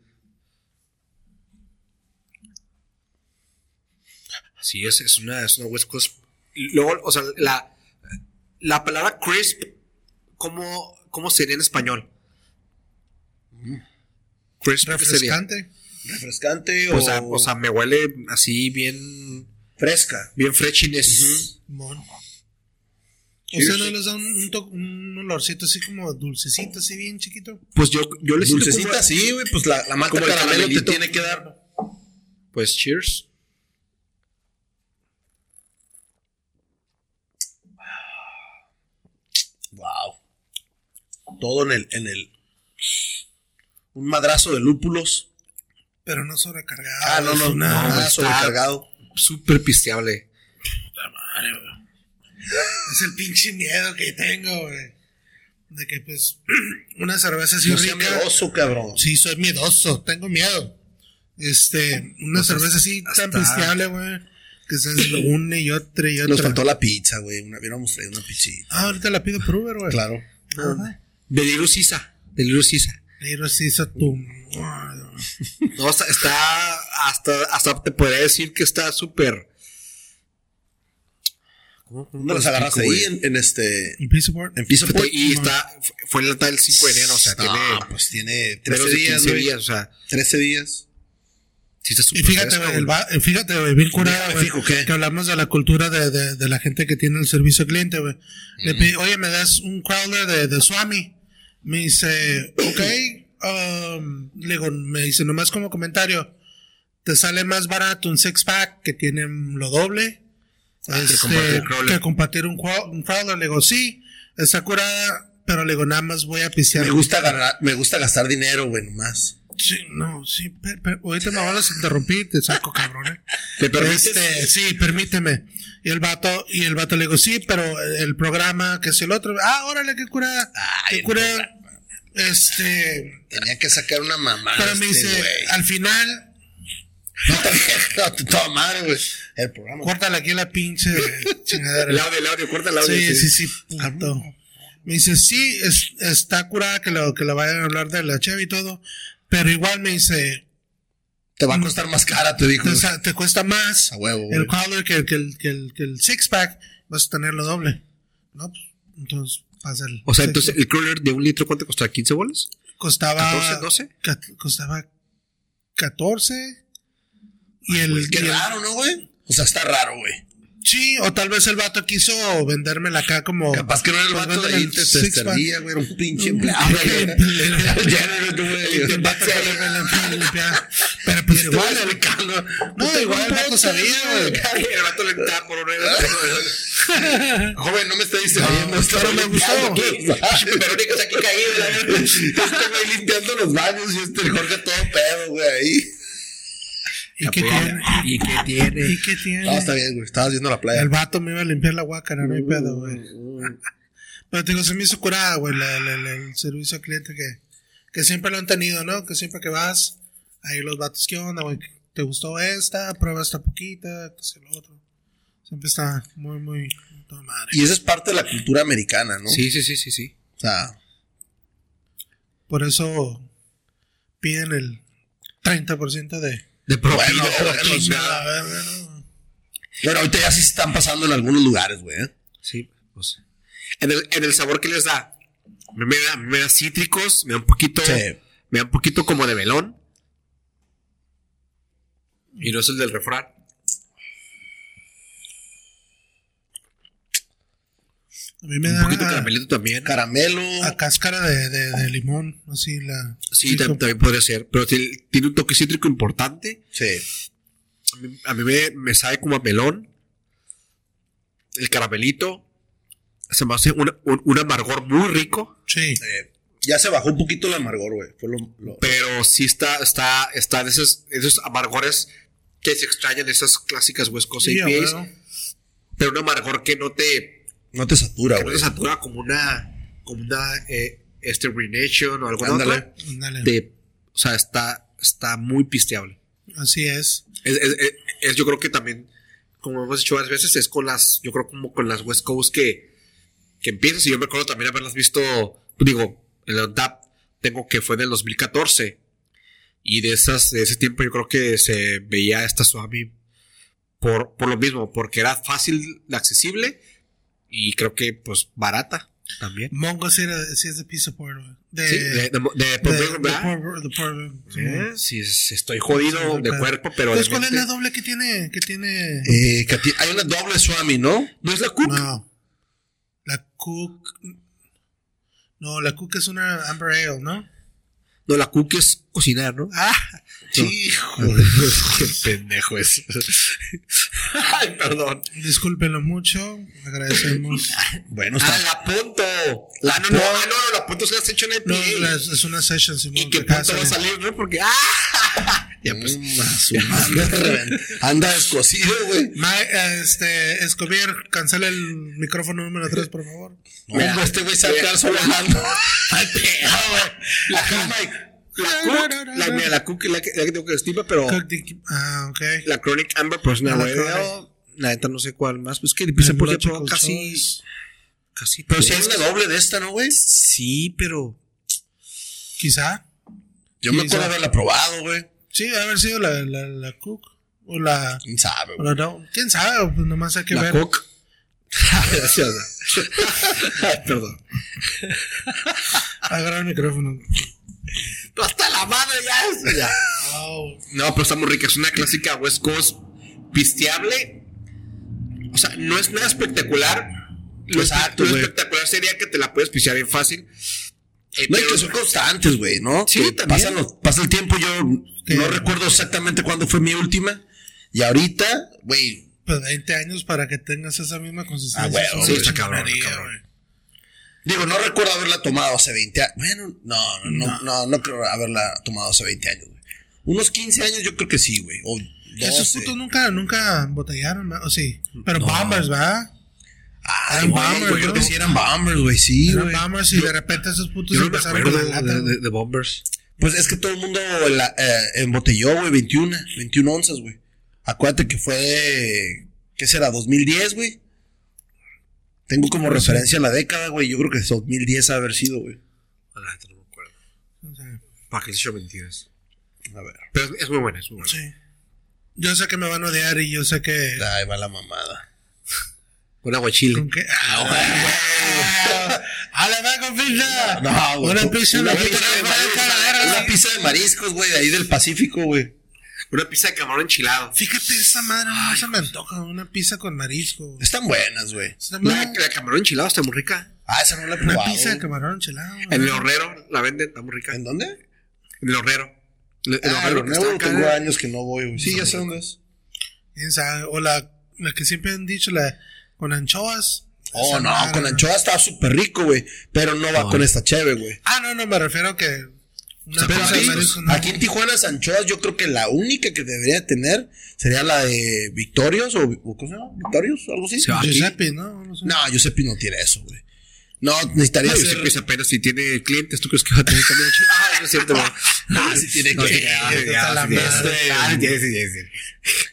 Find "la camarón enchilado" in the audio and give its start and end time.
472.01-473.07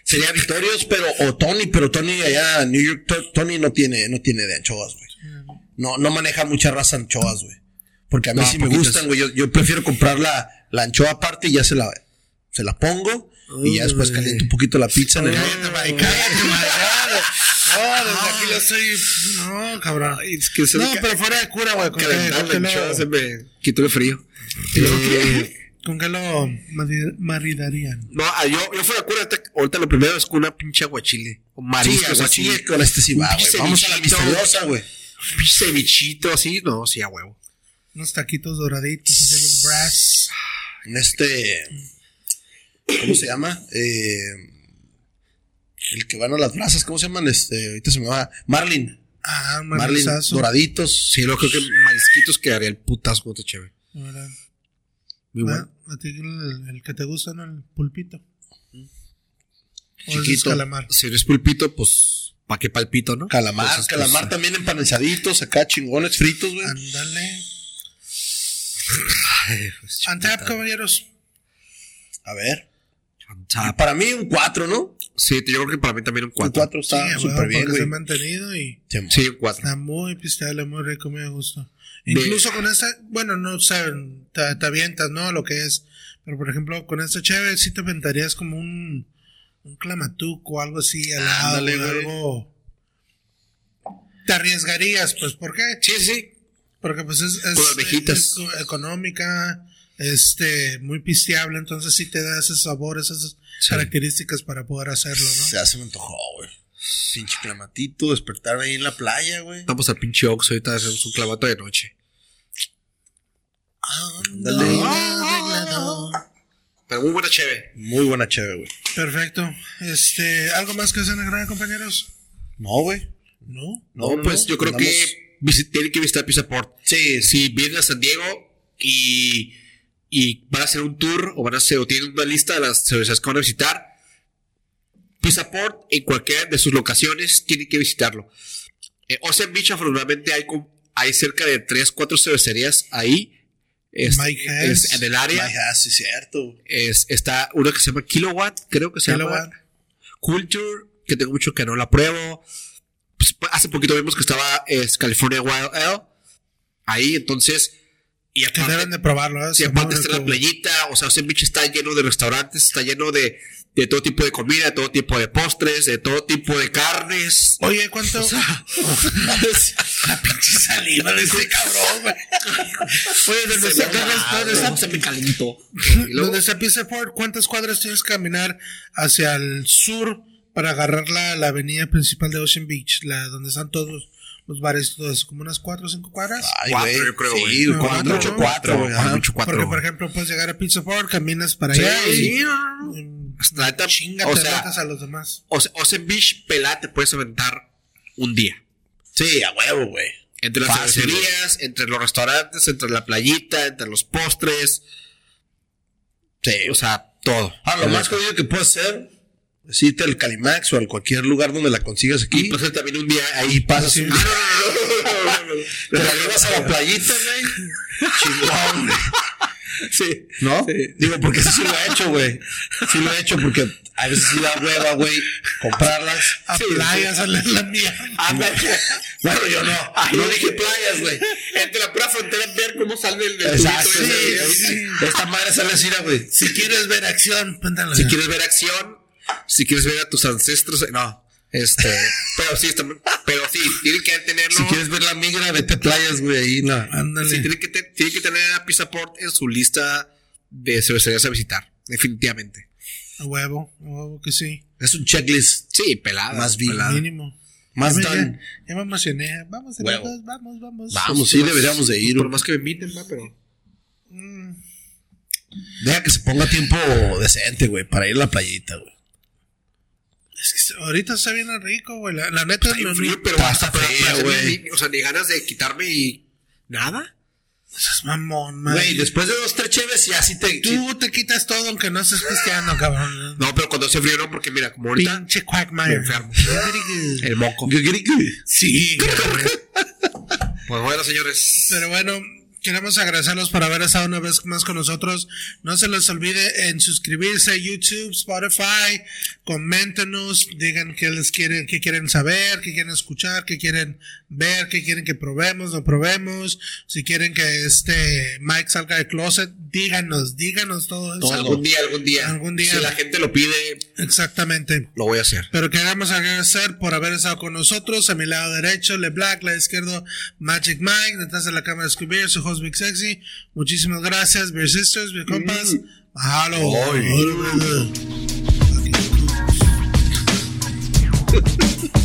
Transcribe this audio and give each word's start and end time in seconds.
Sería 0.04 0.32
Victorios, 0.32 0.86
pero... 0.86 1.04
O 1.20 1.36
Tony, 1.36 1.66
pero 1.66 1.90
Tony 1.90 2.22
allá 2.22 2.62
en 2.62 2.72
New 2.72 2.80
York, 2.80 3.04
To- 3.06 3.30
Tony 3.32 3.58
no 3.58 3.72
tiene, 3.72 4.08
no 4.08 4.22
tiene 4.22 4.46
de 4.46 4.56
anchoas, 4.56 4.94
güey. 4.94 5.08
No, 5.76 5.98
no 5.98 6.10
maneja 6.10 6.44
mucha 6.46 6.70
raza 6.70 6.96
anchoas, 6.96 7.42
güey. 7.42 7.56
Porque 8.10 8.30
a 8.30 8.34
mí 8.34 8.40
No, 8.40 8.46
sí 8.46 8.58
me 8.58 8.68
gustan, 8.68 9.06
güey. 9.06 9.18
Yo, 9.20 9.28
yo 9.34 9.50
prefiero 9.52 9.82
comprar 9.84 10.18
la, 10.18 10.48
la 10.70 10.82
anchoa 10.84 11.10
aparte 11.10 11.48
y 11.48 11.52
ya 11.52 11.64
se 11.64 11.74
la, 11.74 11.90
se 12.50 12.64
la 12.64 12.78
pongo. 12.78 13.30
Y 13.64 13.76
ya 13.76 13.84
después 13.84 14.10
caliento 14.10 14.44
un 14.44 14.48
poquito 14.50 14.78
la 14.78 14.88
pizza. 14.88 15.20
en 15.20 15.28
el- 15.28 15.34
Cállate, 15.34 15.56
Mike, 15.90 16.02
cállate, 16.04 16.44
Mike. 16.44 16.66
No, 17.70 18.04
desde 18.04 18.28
aquí 18.28 18.46
lo 18.50 18.56
estoy. 18.56 19.36
No, 19.36 19.80
cabrón. 19.80 20.18
Ay, 20.20 20.34
es 20.34 20.50
que 20.50 20.66
se 20.66 20.78
No, 20.78 20.90
pero 21.00 21.16
fuera 21.16 21.40
de 21.40 21.48
cura, 21.48 21.72
güey. 21.74 21.90
¿Con 21.90 21.98
qué, 22.00 22.06
calentar 22.06 22.48
la 22.60 22.68
anchoa, 22.68 22.94
se 22.94 23.04
lo, 23.04 23.10
me 23.10 23.20
quitó 23.62 23.82
el 23.84 23.90
frío. 23.90 24.22
Eh, 24.76 25.54
con 25.84 25.98
qué 25.98 26.08
lo 26.08 26.46
mari- 26.74 27.14
maridarían? 27.18 28.06
no, 28.10 28.24
ah, 28.24 28.46
yo, 28.46 28.58
yo 28.74 28.84
fuera 28.84 29.00
de 29.02 29.06
cura, 29.06 29.18
ahorita, 29.22 29.42
ahorita 29.56 29.78
lo 29.78 29.88
primero 29.88 30.16
es 30.16 30.26
con 30.26 30.38
una 30.38 30.54
pinche 30.56 30.84
aguachile. 30.84 31.40
O 31.54 31.62
Sí, 31.62 31.66
mariscos 31.68 32.10
aguachile 32.20 32.64
con 32.64 32.82
este 32.82 33.00
sí 33.00 33.14
va, 33.14 33.34
güey. 33.34 33.46
Vamos 33.58 33.84
a 33.84 33.88
la 33.88 33.98
misteriosa, 33.98 34.64
güey. 34.64 34.82
Cevichito 35.58 36.32
así, 36.32 36.60
no, 36.64 36.86
sí, 36.86 37.00
a 37.02 37.08
huevo. 37.08 37.38
Unos 37.98 38.12
taquitos 38.12 38.56
doraditos 38.58 39.28
de 39.28 39.40
los 39.42 39.62
brass. 39.64 40.30
En 40.84 40.96
este. 40.96 41.68
¿Cómo 43.00 43.12
se 43.16 43.26
llama? 43.26 43.60
Eh, 43.72 44.52
el 45.94 46.06
que 46.06 46.16
van 46.16 46.32
a 46.32 46.38
las 46.38 46.54
brasas, 46.54 46.84
¿cómo 46.84 46.96
se 46.96 47.06
llaman? 47.06 47.26
Este, 47.26 47.70
ahorita 47.70 47.90
se 47.90 47.98
me 47.98 48.06
va. 48.06 48.30
Marlin. 48.46 49.00
Ah, 49.24 49.62
Marlin, 49.64 50.06
doraditos. 50.30 51.10
Sí, 51.12 51.22
lo 51.22 51.36
creo 51.36 51.50
que 51.50 51.58
marisquitos 51.82 52.38
quedaría 52.38 52.68
el 52.68 52.76
putazo 52.76 53.34
de 53.34 53.42
chévere. 53.42 53.72
¿Verdad? 53.94 54.28
Muy 55.32 55.42
bueno. 55.42 55.68
Ah, 55.88 55.94
A 55.94 55.96
ti 55.98 56.10
el, 56.10 56.68
el 56.76 56.82
que 56.84 56.94
te 56.94 57.02
gusta, 57.02 57.34
¿no? 57.34 57.42
El 57.42 57.64
pulpito. 57.74 58.22
O 60.06 60.22
Chiquito. 60.22 60.50
calamar. 60.50 60.86
Si 60.88 61.08
eres 61.08 61.24
pulpito, 61.24 61.74
pues, 61.74 62.36
pa' 62.46 62.60
qué 62.60 62.70
palpito, 62.70 63.16
¿no? 63.16 63.26
Calamar, 63.26 63.74
pues, 63.74 63.88
calamar 63.88 64.28
también 64.28 64.54
empanizaditos, 64.54 65.42
acá 65.42 65.66
chingones, 65.66 66.16
fritos, 66.16 66.54
güey. 66.54 66.64
Ándale. 66.64 67.42
Ay, 69.48 69.70
pues, 69.80 70.02
Antap, 70.06 70.44
caballeros. 70.46 71.06
A 72.24 72.34
ver. 72.34 72.68
Antap. 73.28 73.76
Para 73.76 73.94
mí 73.94 74.12
un 74.12 74.28
4, 74.28 74.66
¿no? 74.66 74.96
Sí, 75.16 75.36
yo 75.46 75.64
creo 75.64 75.68
que 75.68 75.78
para 75.78 75.92
mí 75.94 76.02
también 76.02 76.24
un 76.24 76.30
El 76.30 76.34
4. 76.34 76.52
4 76.62 76.82
Sí, 76.82 76.86
está 76.96 77.04
a 77.04 77.06
huevo, 77.18 77.20
súper 77.30 77.48
bien, 77.48 77.72
se 77.74 77.82
ha 77.82 77.86
mantenido 77.86 78.54
y 78.56 78.80
Sí, 79.10 79.28
un 79.28 79.36
4. 79.38 79.58
está 79.64 79.76
muy 79.76 80.14
pisteable, 80.16 80.64
muy 80.64 80.82
rico, 80.84 81.10
muy 81.10 81.22
a 81.22 81.28
gusto. 81.28 81.70
De- 82.04 82.12
Incluso 82.12 82.50
con 82.52 82.66
esta, 82.66 82.86
bueno, 83.10 83.36
no 83.36 83.58
saben, 83.60 84.28
te, 84.32 84.54
te 84.56 84.66
avientas, 84.66 85.10
¿no? 85.10 85.32
Lo 85.32 85.44
que 85.44 85.60
es. 85.62 85.84
Pero 86.24 86.38
por 86.38 86.48
ejemplo, 86.48 86.86
con 86.86 87.00
esta 87.00 87.20
chévere 87.20 87.56
sí 87.58 87.72
te 87.72 87.80
aventarías 87.80 88.34
como 88.34 88.56
un, 88.58 89.06
un 89.64 89.76
clamatuco 89.76 90.54
o 90.54 90.60
algo 90.60 90.78
así 90.78 91.12
al 91.12 91.24
lado, 91.24 91.58
Ándale, 91.58 91.72
algo. 91.82 92.54
Te 94.26 94.32
arriesgarías, 94.34 95.14
pues, 95.14 95.34
¿por 95.34 95.54
qué? 95.54 95.62
Sí, 95.80 95.92
sí. 96.00 96.30
Porque 96.80 97.04
pues 97.04 97.20
es, 97.20 97.34
es- 97.44 98.34
económica, 98.60 99.66
este, 99.98 100.78
muy 100.80 101.00
pisteable, 101.00 101.58
entonces 101.58 101.94
sí 101.94 102.10
te 102.10 102.22
da 102.22 102.38
ese 102.38 102.54
sabor, 102.56 102.98
esas 102.98 103.36
Sí. 103.60 103.70
características 103.70 104.42
para 104.42 104.66
poder 104.66 104.88
hacerlo, 104.90 105.24
¿no? 105.24 105.66
Se 105.66 105.76
me 105.78 105.82
antojó, 105.84 106.16
güey. 106.36 106.48
Pinche 107.14 107.36
clamatito, 107.42 108.10
despertarme 108.12 108.64
ahí 108.64 108.74
en 108.74 108.84
la 108.84 108.96
playa, 108.96 109.40
güey. 109.40 109.64
Vamos 109.64 109.88
al 109.88 109.96
pinche 109.96 110.28
Ox, 110.28 110.50
ahorita 110.50 110.74
hacemos 110.76 111.04
un 111.04 111.12
clamato 111.12 111.46
de 111.48 111.56
noche. 111.56 111.96
Ándale. 114.30 114.64
Pero 116.88 117.02
muy 117.02 117.10
buena 117.10 117.28
cheve. 117.28 117.72
Muy 117.74 118.04
buena 118.06 118.28
chévere, 118.28 118.56
güey. 118.56 118.68
Perfecto. 118.94 119.50
Este, 119.80 120.50
¿algo 120.52 120.74
más 120.74 120.92
que 120.92 121.00
hacer 121.00 121.14
en 121.18 121.46
compañeros? 121.46 122.06
No, 122.58 122.70
güey. 122.82 123.08
¿No? 123.40 123.82
No, 123.94 124.16
no, 124.16 124.22
pues 124.22 124.42
no, 124.42 124.48
yo 124.48 124.58
creo 124.58 124.72
andamos- 124.72 124.86
que 124.86 125.27
tienen 125.70 125.92
que 125.92 126.00
visitar 126.00 126.24
Pizza 126.26 126.46
Port. 126.48 126.76
Sí, 126.84 127.22
Si 127.22 127.48
vienen 127.50 127.76
a 127.78 127.82
San 127.82 128.00
Diego 128.00 128.24
y, 128.78 129.54
y 130.10 130.46
van 130.50 130.62
a 130.62 130.64
hacer 130.64 130.82
un 130.82 130.98
tour 130.98 131.32
o 131.36 131.42
van 131.42 131.54
a 131.54 131.58
hacer 131.58 131.78
o 131.78 131.86
tienen 131.86 132.12
una 132.12 132.24
lista 132.24 132.54
de 132.54 132.60
las 132.60 132.86
cervezas 132.86 133.20
que 133.20 133.26
van 133.28 133.36
a 133.36 133.40
visitar, 133.40 133.84
Pizza 135.20 135.50
Port 135.50 135.82
en 135.90 136.04
cualquiera 136.04 136.44
de 136.46 136.58
sus 136.58 136.72
locaciones 136.72 137.44
tienen 137.44 137.68
que 137.68 137.78
visitarlo. 137.78 138.28
Eh, 139.08 139.18
Ocean 139.22 139.52
Beach 139.52 139.70
afortunadamente 139.70 140.32
hay, 140.32 140.44
hay 140.94 141.12
cerca 141.12 141.44
de 141.44 141.58
3, 141.58 141.92
4 141.92 142.18
cervecerías 142.18 142.86
ahí. 142.90 143.34
Es, 143.90 144.18
es 144.18 144.92
en 144.92 145.02
el 145.02 145.14
área. 145.14 145.44
Ajá, 145.44 145.74
sí, 145.74 145.90
cierto. 145.90 146.56
Es, 146.66 147.06
está 147.08 147.48
una 147.54 147.72
que 147.72 147.80
se 147.80 147.86
llama 147.86 148.04
Kilowatt, 148.04 148.60
creo 148.68 148.92
que 148.92 149.00
se 149.00 149.12
Kilowatt. 149.12 149.44
llama. 149.50 149.64
Culture, 150.20 150.84
que 151.06 151.16
tengo 151.16 151.32
mucho 151.32 151.54
que 151.54 151.64
no 151.64 151.74
la 151.74 151.90
pruebo. 151.90 152.44
Pues, 153.18 153.34
hace 153.52 153.68
poquito 153.68 153.94
vimos 153.94 154.14
que 154.14 154.20
estaba 154.20 154.64
es 154.66 154.96
California 154.96 155.42
Wild 155.42 155.74
Ale. 155.74 156.02
Ahí, 156.86 157.16
entonces. 157.16 157.74
Y 158.32 158.44
aparte, 158.44 158.70
deben 158.70 158.90
de 158.90 158.98
probarlo, 159.00 159.44
¿eh? 159.44 159.52
y 159.58 159.64
aparte 159.64 159.96
Está 159.96 160.18
la 160.18 160.24
playita. 160.24 160.70
O 160.90 160.96
sea, 160.96 161.08
Ocean 161.08 161.26
Beach 161.26 161.42
está 161.42 161.66
lleno 161.66 161.94
de 161.94 162.02
restaurantes, 162.02 162.64
está 162.64 162.82
lleno 162.82 163.10
de, 163.10 163.36
de 163.74 163.86
todo 163.88 164.00
tipo 164.00 164.24
de 164.24 164.30
comida, 164.30 164.66
de 164.66 164.72
todo 164.72 164.90
tipo 164.90 165.18
de 165.18 165.26
postres, 165.26 165.86
de 165.86 165.98
todo 165.98 166.22
tipo 166.24 166.56
de 166.56 166.70
carnes. 166.70 167.56
Oye, 167.60 167.88
¿cuánto? 167.90 168.20
la 170.06 170.22
pinche 170.22 170.52
saliva 170.58 171.12
de 171.12 171.22
ese 171.22 171.48
cabrón, 171.48 172.02
güey. 172.02 172.14
Oye, 173.28 173.46
¿dónde 173.48 173.72
Se 173.72 173.82
está, 173.82 174.76
se 174.76 174.88
me 174.88 175.00
calentó. 175.00 175.58
Dónde 176.14 176.38
está 176.38 176.58
Pizza 176.58 176.86
Port? 176.86 177.12
¿Cuántas 177.14 177.48
cuadras 177.48 177.80
tienes 177.80 178.04
que 178.04 178.12
caminar 178.12 178.58
hacia 178.94 179.34
el 179.34 179.66
sur 179.66 180.22
para 180.58 180.70
agarrar 180.70 181.08
la, 181.08 181.36
la 181.36 181.46
avenida 181.48 181.86
principal 181.86 182.32
de 182.32 182.40
Ocean 182.40 182.66
Beach? 182.66 183.04
La, 183.04 183.28
donde 183.28 183.48
están 183.48 183.70
todos 183.70 184.08
los 184.48 184.58
bares 184.58 184.90
y 184.90 184.96
todo 184.96 185.12
eso. 185.12 185.24
¿Como 185.28 185.42
unas 185.42 185.60
cuatro 185.60 185.86
o 185.86 185.88
cinco 185.88 186.10
cuadras? 186.10 186.44
Ay, 186.64 186.72
Cuatro, 186.72 187.06
yo 187.06 187.14
creo, 187.14 187.36
Sí, 187.36 187.66
Cuatro, 187.78 188.14
¿no? 188.32 188.36
cuatro, 188.36 188.78
güey. 188.78 188.92
Cuatro, 188.92 188.98
ajá. 188.98 189.20
cuatro. 189.34 189.54
Porque, 189.54 189.66
por 189.68 189.78
ejemplo, 189.78 190.10
puedes 190.12 190.28
llegar 190.28 190.50
a 190.50 190.58
Pizza 190.58 190.82
Port, 190.82 191.08
caminas 191.08 191.54
para 191.54 191.74
Sí, 191.76 191.80
allá 191.82 192.08
y... 192.08 192.12
sí, 192.16 192.38
no, 192.40 192.56
no, 192.56 192.92
no. 192.92 192.98
y 192.98 193.54
La 193.54 193.66
neta, 193.66 193.86
chinga, 193.86 194.26
o 194.26 194.36
sea, 194.36 194.58
a 194.58 194.84
los 194.84 195.00
demás. 195.00 195.44
O 195.46 195.60
sea, 195.60 195.70
Ocean 195.76 196.04
Beach, 196.08 196.44
pelada, 196.48 196.80
te 196.80 196.88
puedes 196.88 197.14
aventar 197.14 197.70
un 198.16 198.34
día. 198.34 198.60
Sí, 199.14 199.40
a 199.44 199.52
huevo, 199.52 199.86
güey. 199.90 200.08
Entre 200.40 200.64
las 200.64 200.76
cervecerías, 200.76 201.58
entre 201.60 201.86
los 201.86 202.00
restaurantes, 202.00 202.66
entre 202.66 202.90
la 202.90 203.04
playita, 203.04 203.64
entre 203.66 203.86
los 203.88 204.02
postres. 204.02 204.82
Sí, 206.42 206.68
O 206.68 206.74
sea, 206.74 207.12
todo. 207.22 207.54
Ah, 207.64 207.76
lo 207.76 207.88
más 207.90 208.08
jodido 208.08 208.34
que 208.34 208.42
puedo 208.42 208.62
hacer 208.62 209.17
irte 209.82 210.04
al 210.04 210.16
Calimax 210.16 210.72
o 210.72 210.78
a 210.78 210.86
cualquier 210.86 211.24
lugar 211.26 211.52
donde 211.52 211.70
la 211.70 211.80
consigas 211.80 212.22
aquí. 212.24 212.46
Y 212.46 212.50
pasar 212.50 212.70
también 212.70 212.96
un 212.98 213.08
día 213.08 213.22
ahí. 213.34 213.60
Pasas 213.60 213.92
Sí. 213.92 214.00
un 214.02 214.10
día. 214.10 214.18
Te 215.90 215.98
la 215.98 216.14
llevas 216.14 216.44
a 216.44 216.50
la 216.52 216.66
playita, 216.66 217.14
güey. 217.14 218.10
Chingón, 218.22 218.86
güey. 218.86 218.98
Sí. 219.92 220.26
¿No? 220.40 220.66
Digo, 220.96 221.20
porque 221.20 221.42
sí, 221.42 221.50
sí 221.54 221.62
lo 221.62 221.70
he 221.72 221.92
hecho, 221.92 222.08
güey. 222.10 222.40
Sí 222.90 222.98
lo 222.98 223.12
he 223.12 223.20
hecho 223.20 223.36
porque 223.38 223.68
a 223.96 224.08
veces 224.08 224.24
sí 224.32 224.40
da 224.40 224.52
hueva, 224.60 224.92
güey, 224.94 225.22
comprarlas. 225.60 226.24
A 226.46 226.56
Sí, 226.58 226.64
playas, 226.74 227.18
a 227.18 227.26
la, 227.26 227.42
la 227.44 227.62
mierda. 227.64 228.08
Bueno, 229.22 229.46
yo 229.48 229.62
no. 229.64 229.92
No 230.14 230.28
dije 230.28 230.52
playas, 230.52 231.00
güey. 231.00 231.20
Entre 231.54 231.80
la 231.80 231.92
pura 231.92 232.08
frontera, 232.08 232.46
ver 232.56 232.74
cómo 232.76 232.96
sale 232.96 233.24
el 233.26 233.40
Exacto. 233.40 233.90
sí, 233.92 234.54
sí. 234.66 234.86
Esta 235.02 235.26
madre 235.26 235.52
sale 235.52 235.72
así, 235.72 235.88
güey. 236.02 236.26
Si 236.30 236.52
quieres 236.54 236.88
ver 236.88 237.04
acción. 237.04 237.60
Si 237.94 238.04
quieres 238.06 238.26
ver 238.28 238.42
acción, 238.42 238.98
si 239.46 239.66
quieres 239.66 239.84
ver 239.86 239.98
a 240.00 240.08
tus 240.08 240.24
ancestros, 240.24 240.84
no. 240.92 241.24
Este, 241.50 241.88
pero 242.36 242.56
sí, 242.56 242.66
está- 242.66 242.86
pero 243.24 243.42
sí, 243.50 243.58
tienen 243.82 244.02
que 244.02 244.18
tenerlo. 244.20 244.56
Si 244.56 244.64
quieres 244.64 244.88
ver 244.88 245.02
la 245.02 245.14
migra, 245.14 245.50
vete 245.52 245.74
a 245.74 245.80
playas, 245.80 246.20
güey, 246.20 246.36
ahí 246.36 246.62
la. 246.62 246.84
Ándale. 246.92 247.28
Sí, 247.28 247.40
tienen 247.40 247.58
que, 247.58 247.68
te- 247.68 247.82
tienen 247.82 248.12
que 248.14 248.20
tener 248.20 248.52
a 248.54 248.64
Pizza 248.66 248.90
Port 248.90 249.14
en 249.20 249.30
su 249.30 249.48
lista 249.48 250.12
de 250.50 250.82
cervecerías 250.82 251.24
a 251.24 251.30
visitar. 251.30 251.72
Definitivamente. 251.86 252.68
A 253.18 253.24
huevo, 253.24 253.74
a 253.80 253.84
huevo 253.84 254.20
que 254.20 254.30
sí. 254.32 254.64
Es 254.78 254.94
un 254.94 255.04
checklist. 255.04 255.70
Sí, 255.74 255.96
pelada. 255.96 256.34
Más 256.38 256.56
bien. 256.56 256.72
pelada. 256.72 256.92
Mínimo. 256.92 257.36
Más 257.74 257.96
ya, 257.96 258.02
ya, 258.14 258.38
ya 258.68 258.74
me 258.74 258.82
emocioné. 258.82 259.44
Vamos, 259.48 259.78
amigos, 259.80 260.24
vamos, 260.24 260.60
vamos. 260.60 260.92
Vamos, 260.92 261.30
sí, 261.30 261.42
deberíamos 261.42 261.86
de 261.86 262.00
ir. 262.00 262.16
Por 262.16 262.28
más 262.28 262.42
que 262.42 262.52
me 262.52 262.58
inviten, 262.58 262.90
va, 262.96 263.04
pero. 263.08 263.22
Deja 265.84 266.02
que 266.02 266.10
se 266.10 266.20
ponga 266.20 266.48
tiempo 266.48 266.76
decente, 267.20 267.68
güey, 267.68 267.84
para 267.88 268.06
ir 268.08 268.16
a 268.16 268.18
la 268.18 268.30
playita, 268.30 268.76
güey. 268.76 268.92
Es 270.40 270.72
que 270.74 270.82
ahorita 270.82 271.14
está 271.14 271.32
bien 271.32 271.48
rico, 271.62 271.98
güey. 271.98 272.14
La, 272.14 272.30
la 272.30 272.44
neta, 272.44 272.72
Hay 272.74 272.84
no, 272.84 272.94
frío, 272.94 273.12
no, 273.12 273.22
pero 273.22 273.36
está 273.36 273.50
hasta 273.50 273.66
hacerme 273.68 274.22
güey. 274.22 274.58
ni- 274.62 274.70
O 274.70 274.76
sea, 274.78 274.88
ni 274.88 275.00
ganas 275.00 275.28
de 275.28 275.44
quitarme 275.44 275.84
y. 275.86 276.26
Nada. 276.68 277.16
seas 277.66 278.04
mamón, 278.04 278.62
man. 278.62 278.74
Güey, 278.74 278.94
después 278.94 279.26
de 279.28 279.34
dos, 279.34 279.54
tres 279.54 279.70
cheves, 279.70 280.06
ya 280.06 280.22
sí 280.22 280.38
te. 280.38 280.60
Tú 280.60 280.94
te 280.98 281.10
quitas 281.10 281.46
todo 281.46 281.68
aunque 281.68 281.90
no 281.90 282.00
estés 282.00 282.22
cristiano, 282.22 282.76
cabrón. 282.78 283.36
No, 283.38 283.54
pero 283.54 283.68
cuando 283.68 283.86
hace 283.86 284.00
frío 284.00 284.16
no, 284.16 284.30
porque 284.30 284.50
mira, 284.50 284.72
como 284.72 284.90
ahorita. 284.90 285.16
Pinche 285.18 285.42
Quackmire. 285.44 285.94
Enfermo. 285.94 286.32
El 287.22 287.36
moco. 287.36 287.68
Sí. 288.44 288.96
Pues 290.66 290.82
bueno, 290.82 291.02
señores. 291.04 291.66
Pero 291.70 291.88
bueno, 291.88 292.12
queremos 292.68 292.98
agradecerlos 292.98 293.48
por 293.48 293.64
haber 293.64 293.80
estado 293.80 294.04
una 294.04 294.20
vez 294.20 294.44
más 294.44 294.62
con 294.62 294.76
nosotros. 294.76 295.26
No 295.62 295.78
se 295.78 295.88
les 295.88 296.06
olvide 296.10 296.68
en 296.68 296.80
suscribirse 296.80 297.52
a 297.52 297.56
YouTube, 297.56 298.10
Spotify, 298.10 299.00
coméntenos, 299.44 300.48
digan 300.58 300.94
qué 300.94 301.08
les 301.08 301.32
quieren, 301.32 301.66
qué 301.66 301.80
quieren 301.80 302.10
saber, 302.10 302.60
qué 302.60 302.74
quieren 302.74 302.92
escuchar, 302.92 303.46
qué 303.46 303.56
quieren 303.56 303.98
ver, 304.28 304.68
qué 304.68 304.84
quieren 304.84 305.06
que 305.06 305.14
probemos, 305.14 305.72
no 305.72 305.82
probemos. 305.82 306.58
Si 306.86 307.04
quieren 307.04 307.32
que 307.32 307.64
este 307.64 308.38
Mike 308.40 308.68
salga 308.68 308.98
de 308.98 309.06
closet, 309.06 309.50
díganos, 309.72 310.36
díganos 310.36 310.88
todo 310.88 311.18
eso. 311.18 311.32
Algún 311.32 311.62
día, 311.62 311.78
algún 311.80 312.04
día. 312.04 312.28
Algún 312.28 312.56
día. 312.56 312.70
Si 312.74 312.80
la 312.82 312.92
gente 312.92 313.18
lo 313.18 313.32
pide, 313.32 313.78
Exactamente. 313.96 314.90
lo 314.94 315.04
voy 315.04 315.18
a 315.18 315.22
hacer. 315.22 315.46
Pero 315.52 315.70
queremos 315.70 316.10
agradecer 316.10 316.76
por 316.76 316.92
haber 316.92 317.14
estado 317.14 317.38
con 317.38 317.54
nosotros. 317.54 318.10
A 318.10 318.14
mi 318.14 318.26
lado 318.26 318.52
derecho, 318.52 318.98
Le 318.98 319.08
Black, 319.08 319.42
la 319.42 319.56
izquierdo, 319.56 320.04
Magic 320.38 320.80
Mike, 320.80 321.16
detrás 321.18 321.46
de 321.46 321.52
la 321.52 321.62
cámara 321.64 321.84
de 321.84 321.90
Scooby, 321.90 322.28
su 322.28 322.46
host 322.46 322.57
Big 322.60 322.76
Sexy. 322.76 323.20
Muchísimas 323.54 324.02
gracias, 324.02 324.52
Beer 324.52 324.68
Sisters, 324.68 325.12
Beer 325.12 325.26
Compas. 325.26 325.76
Mahalo. 326.14 326.72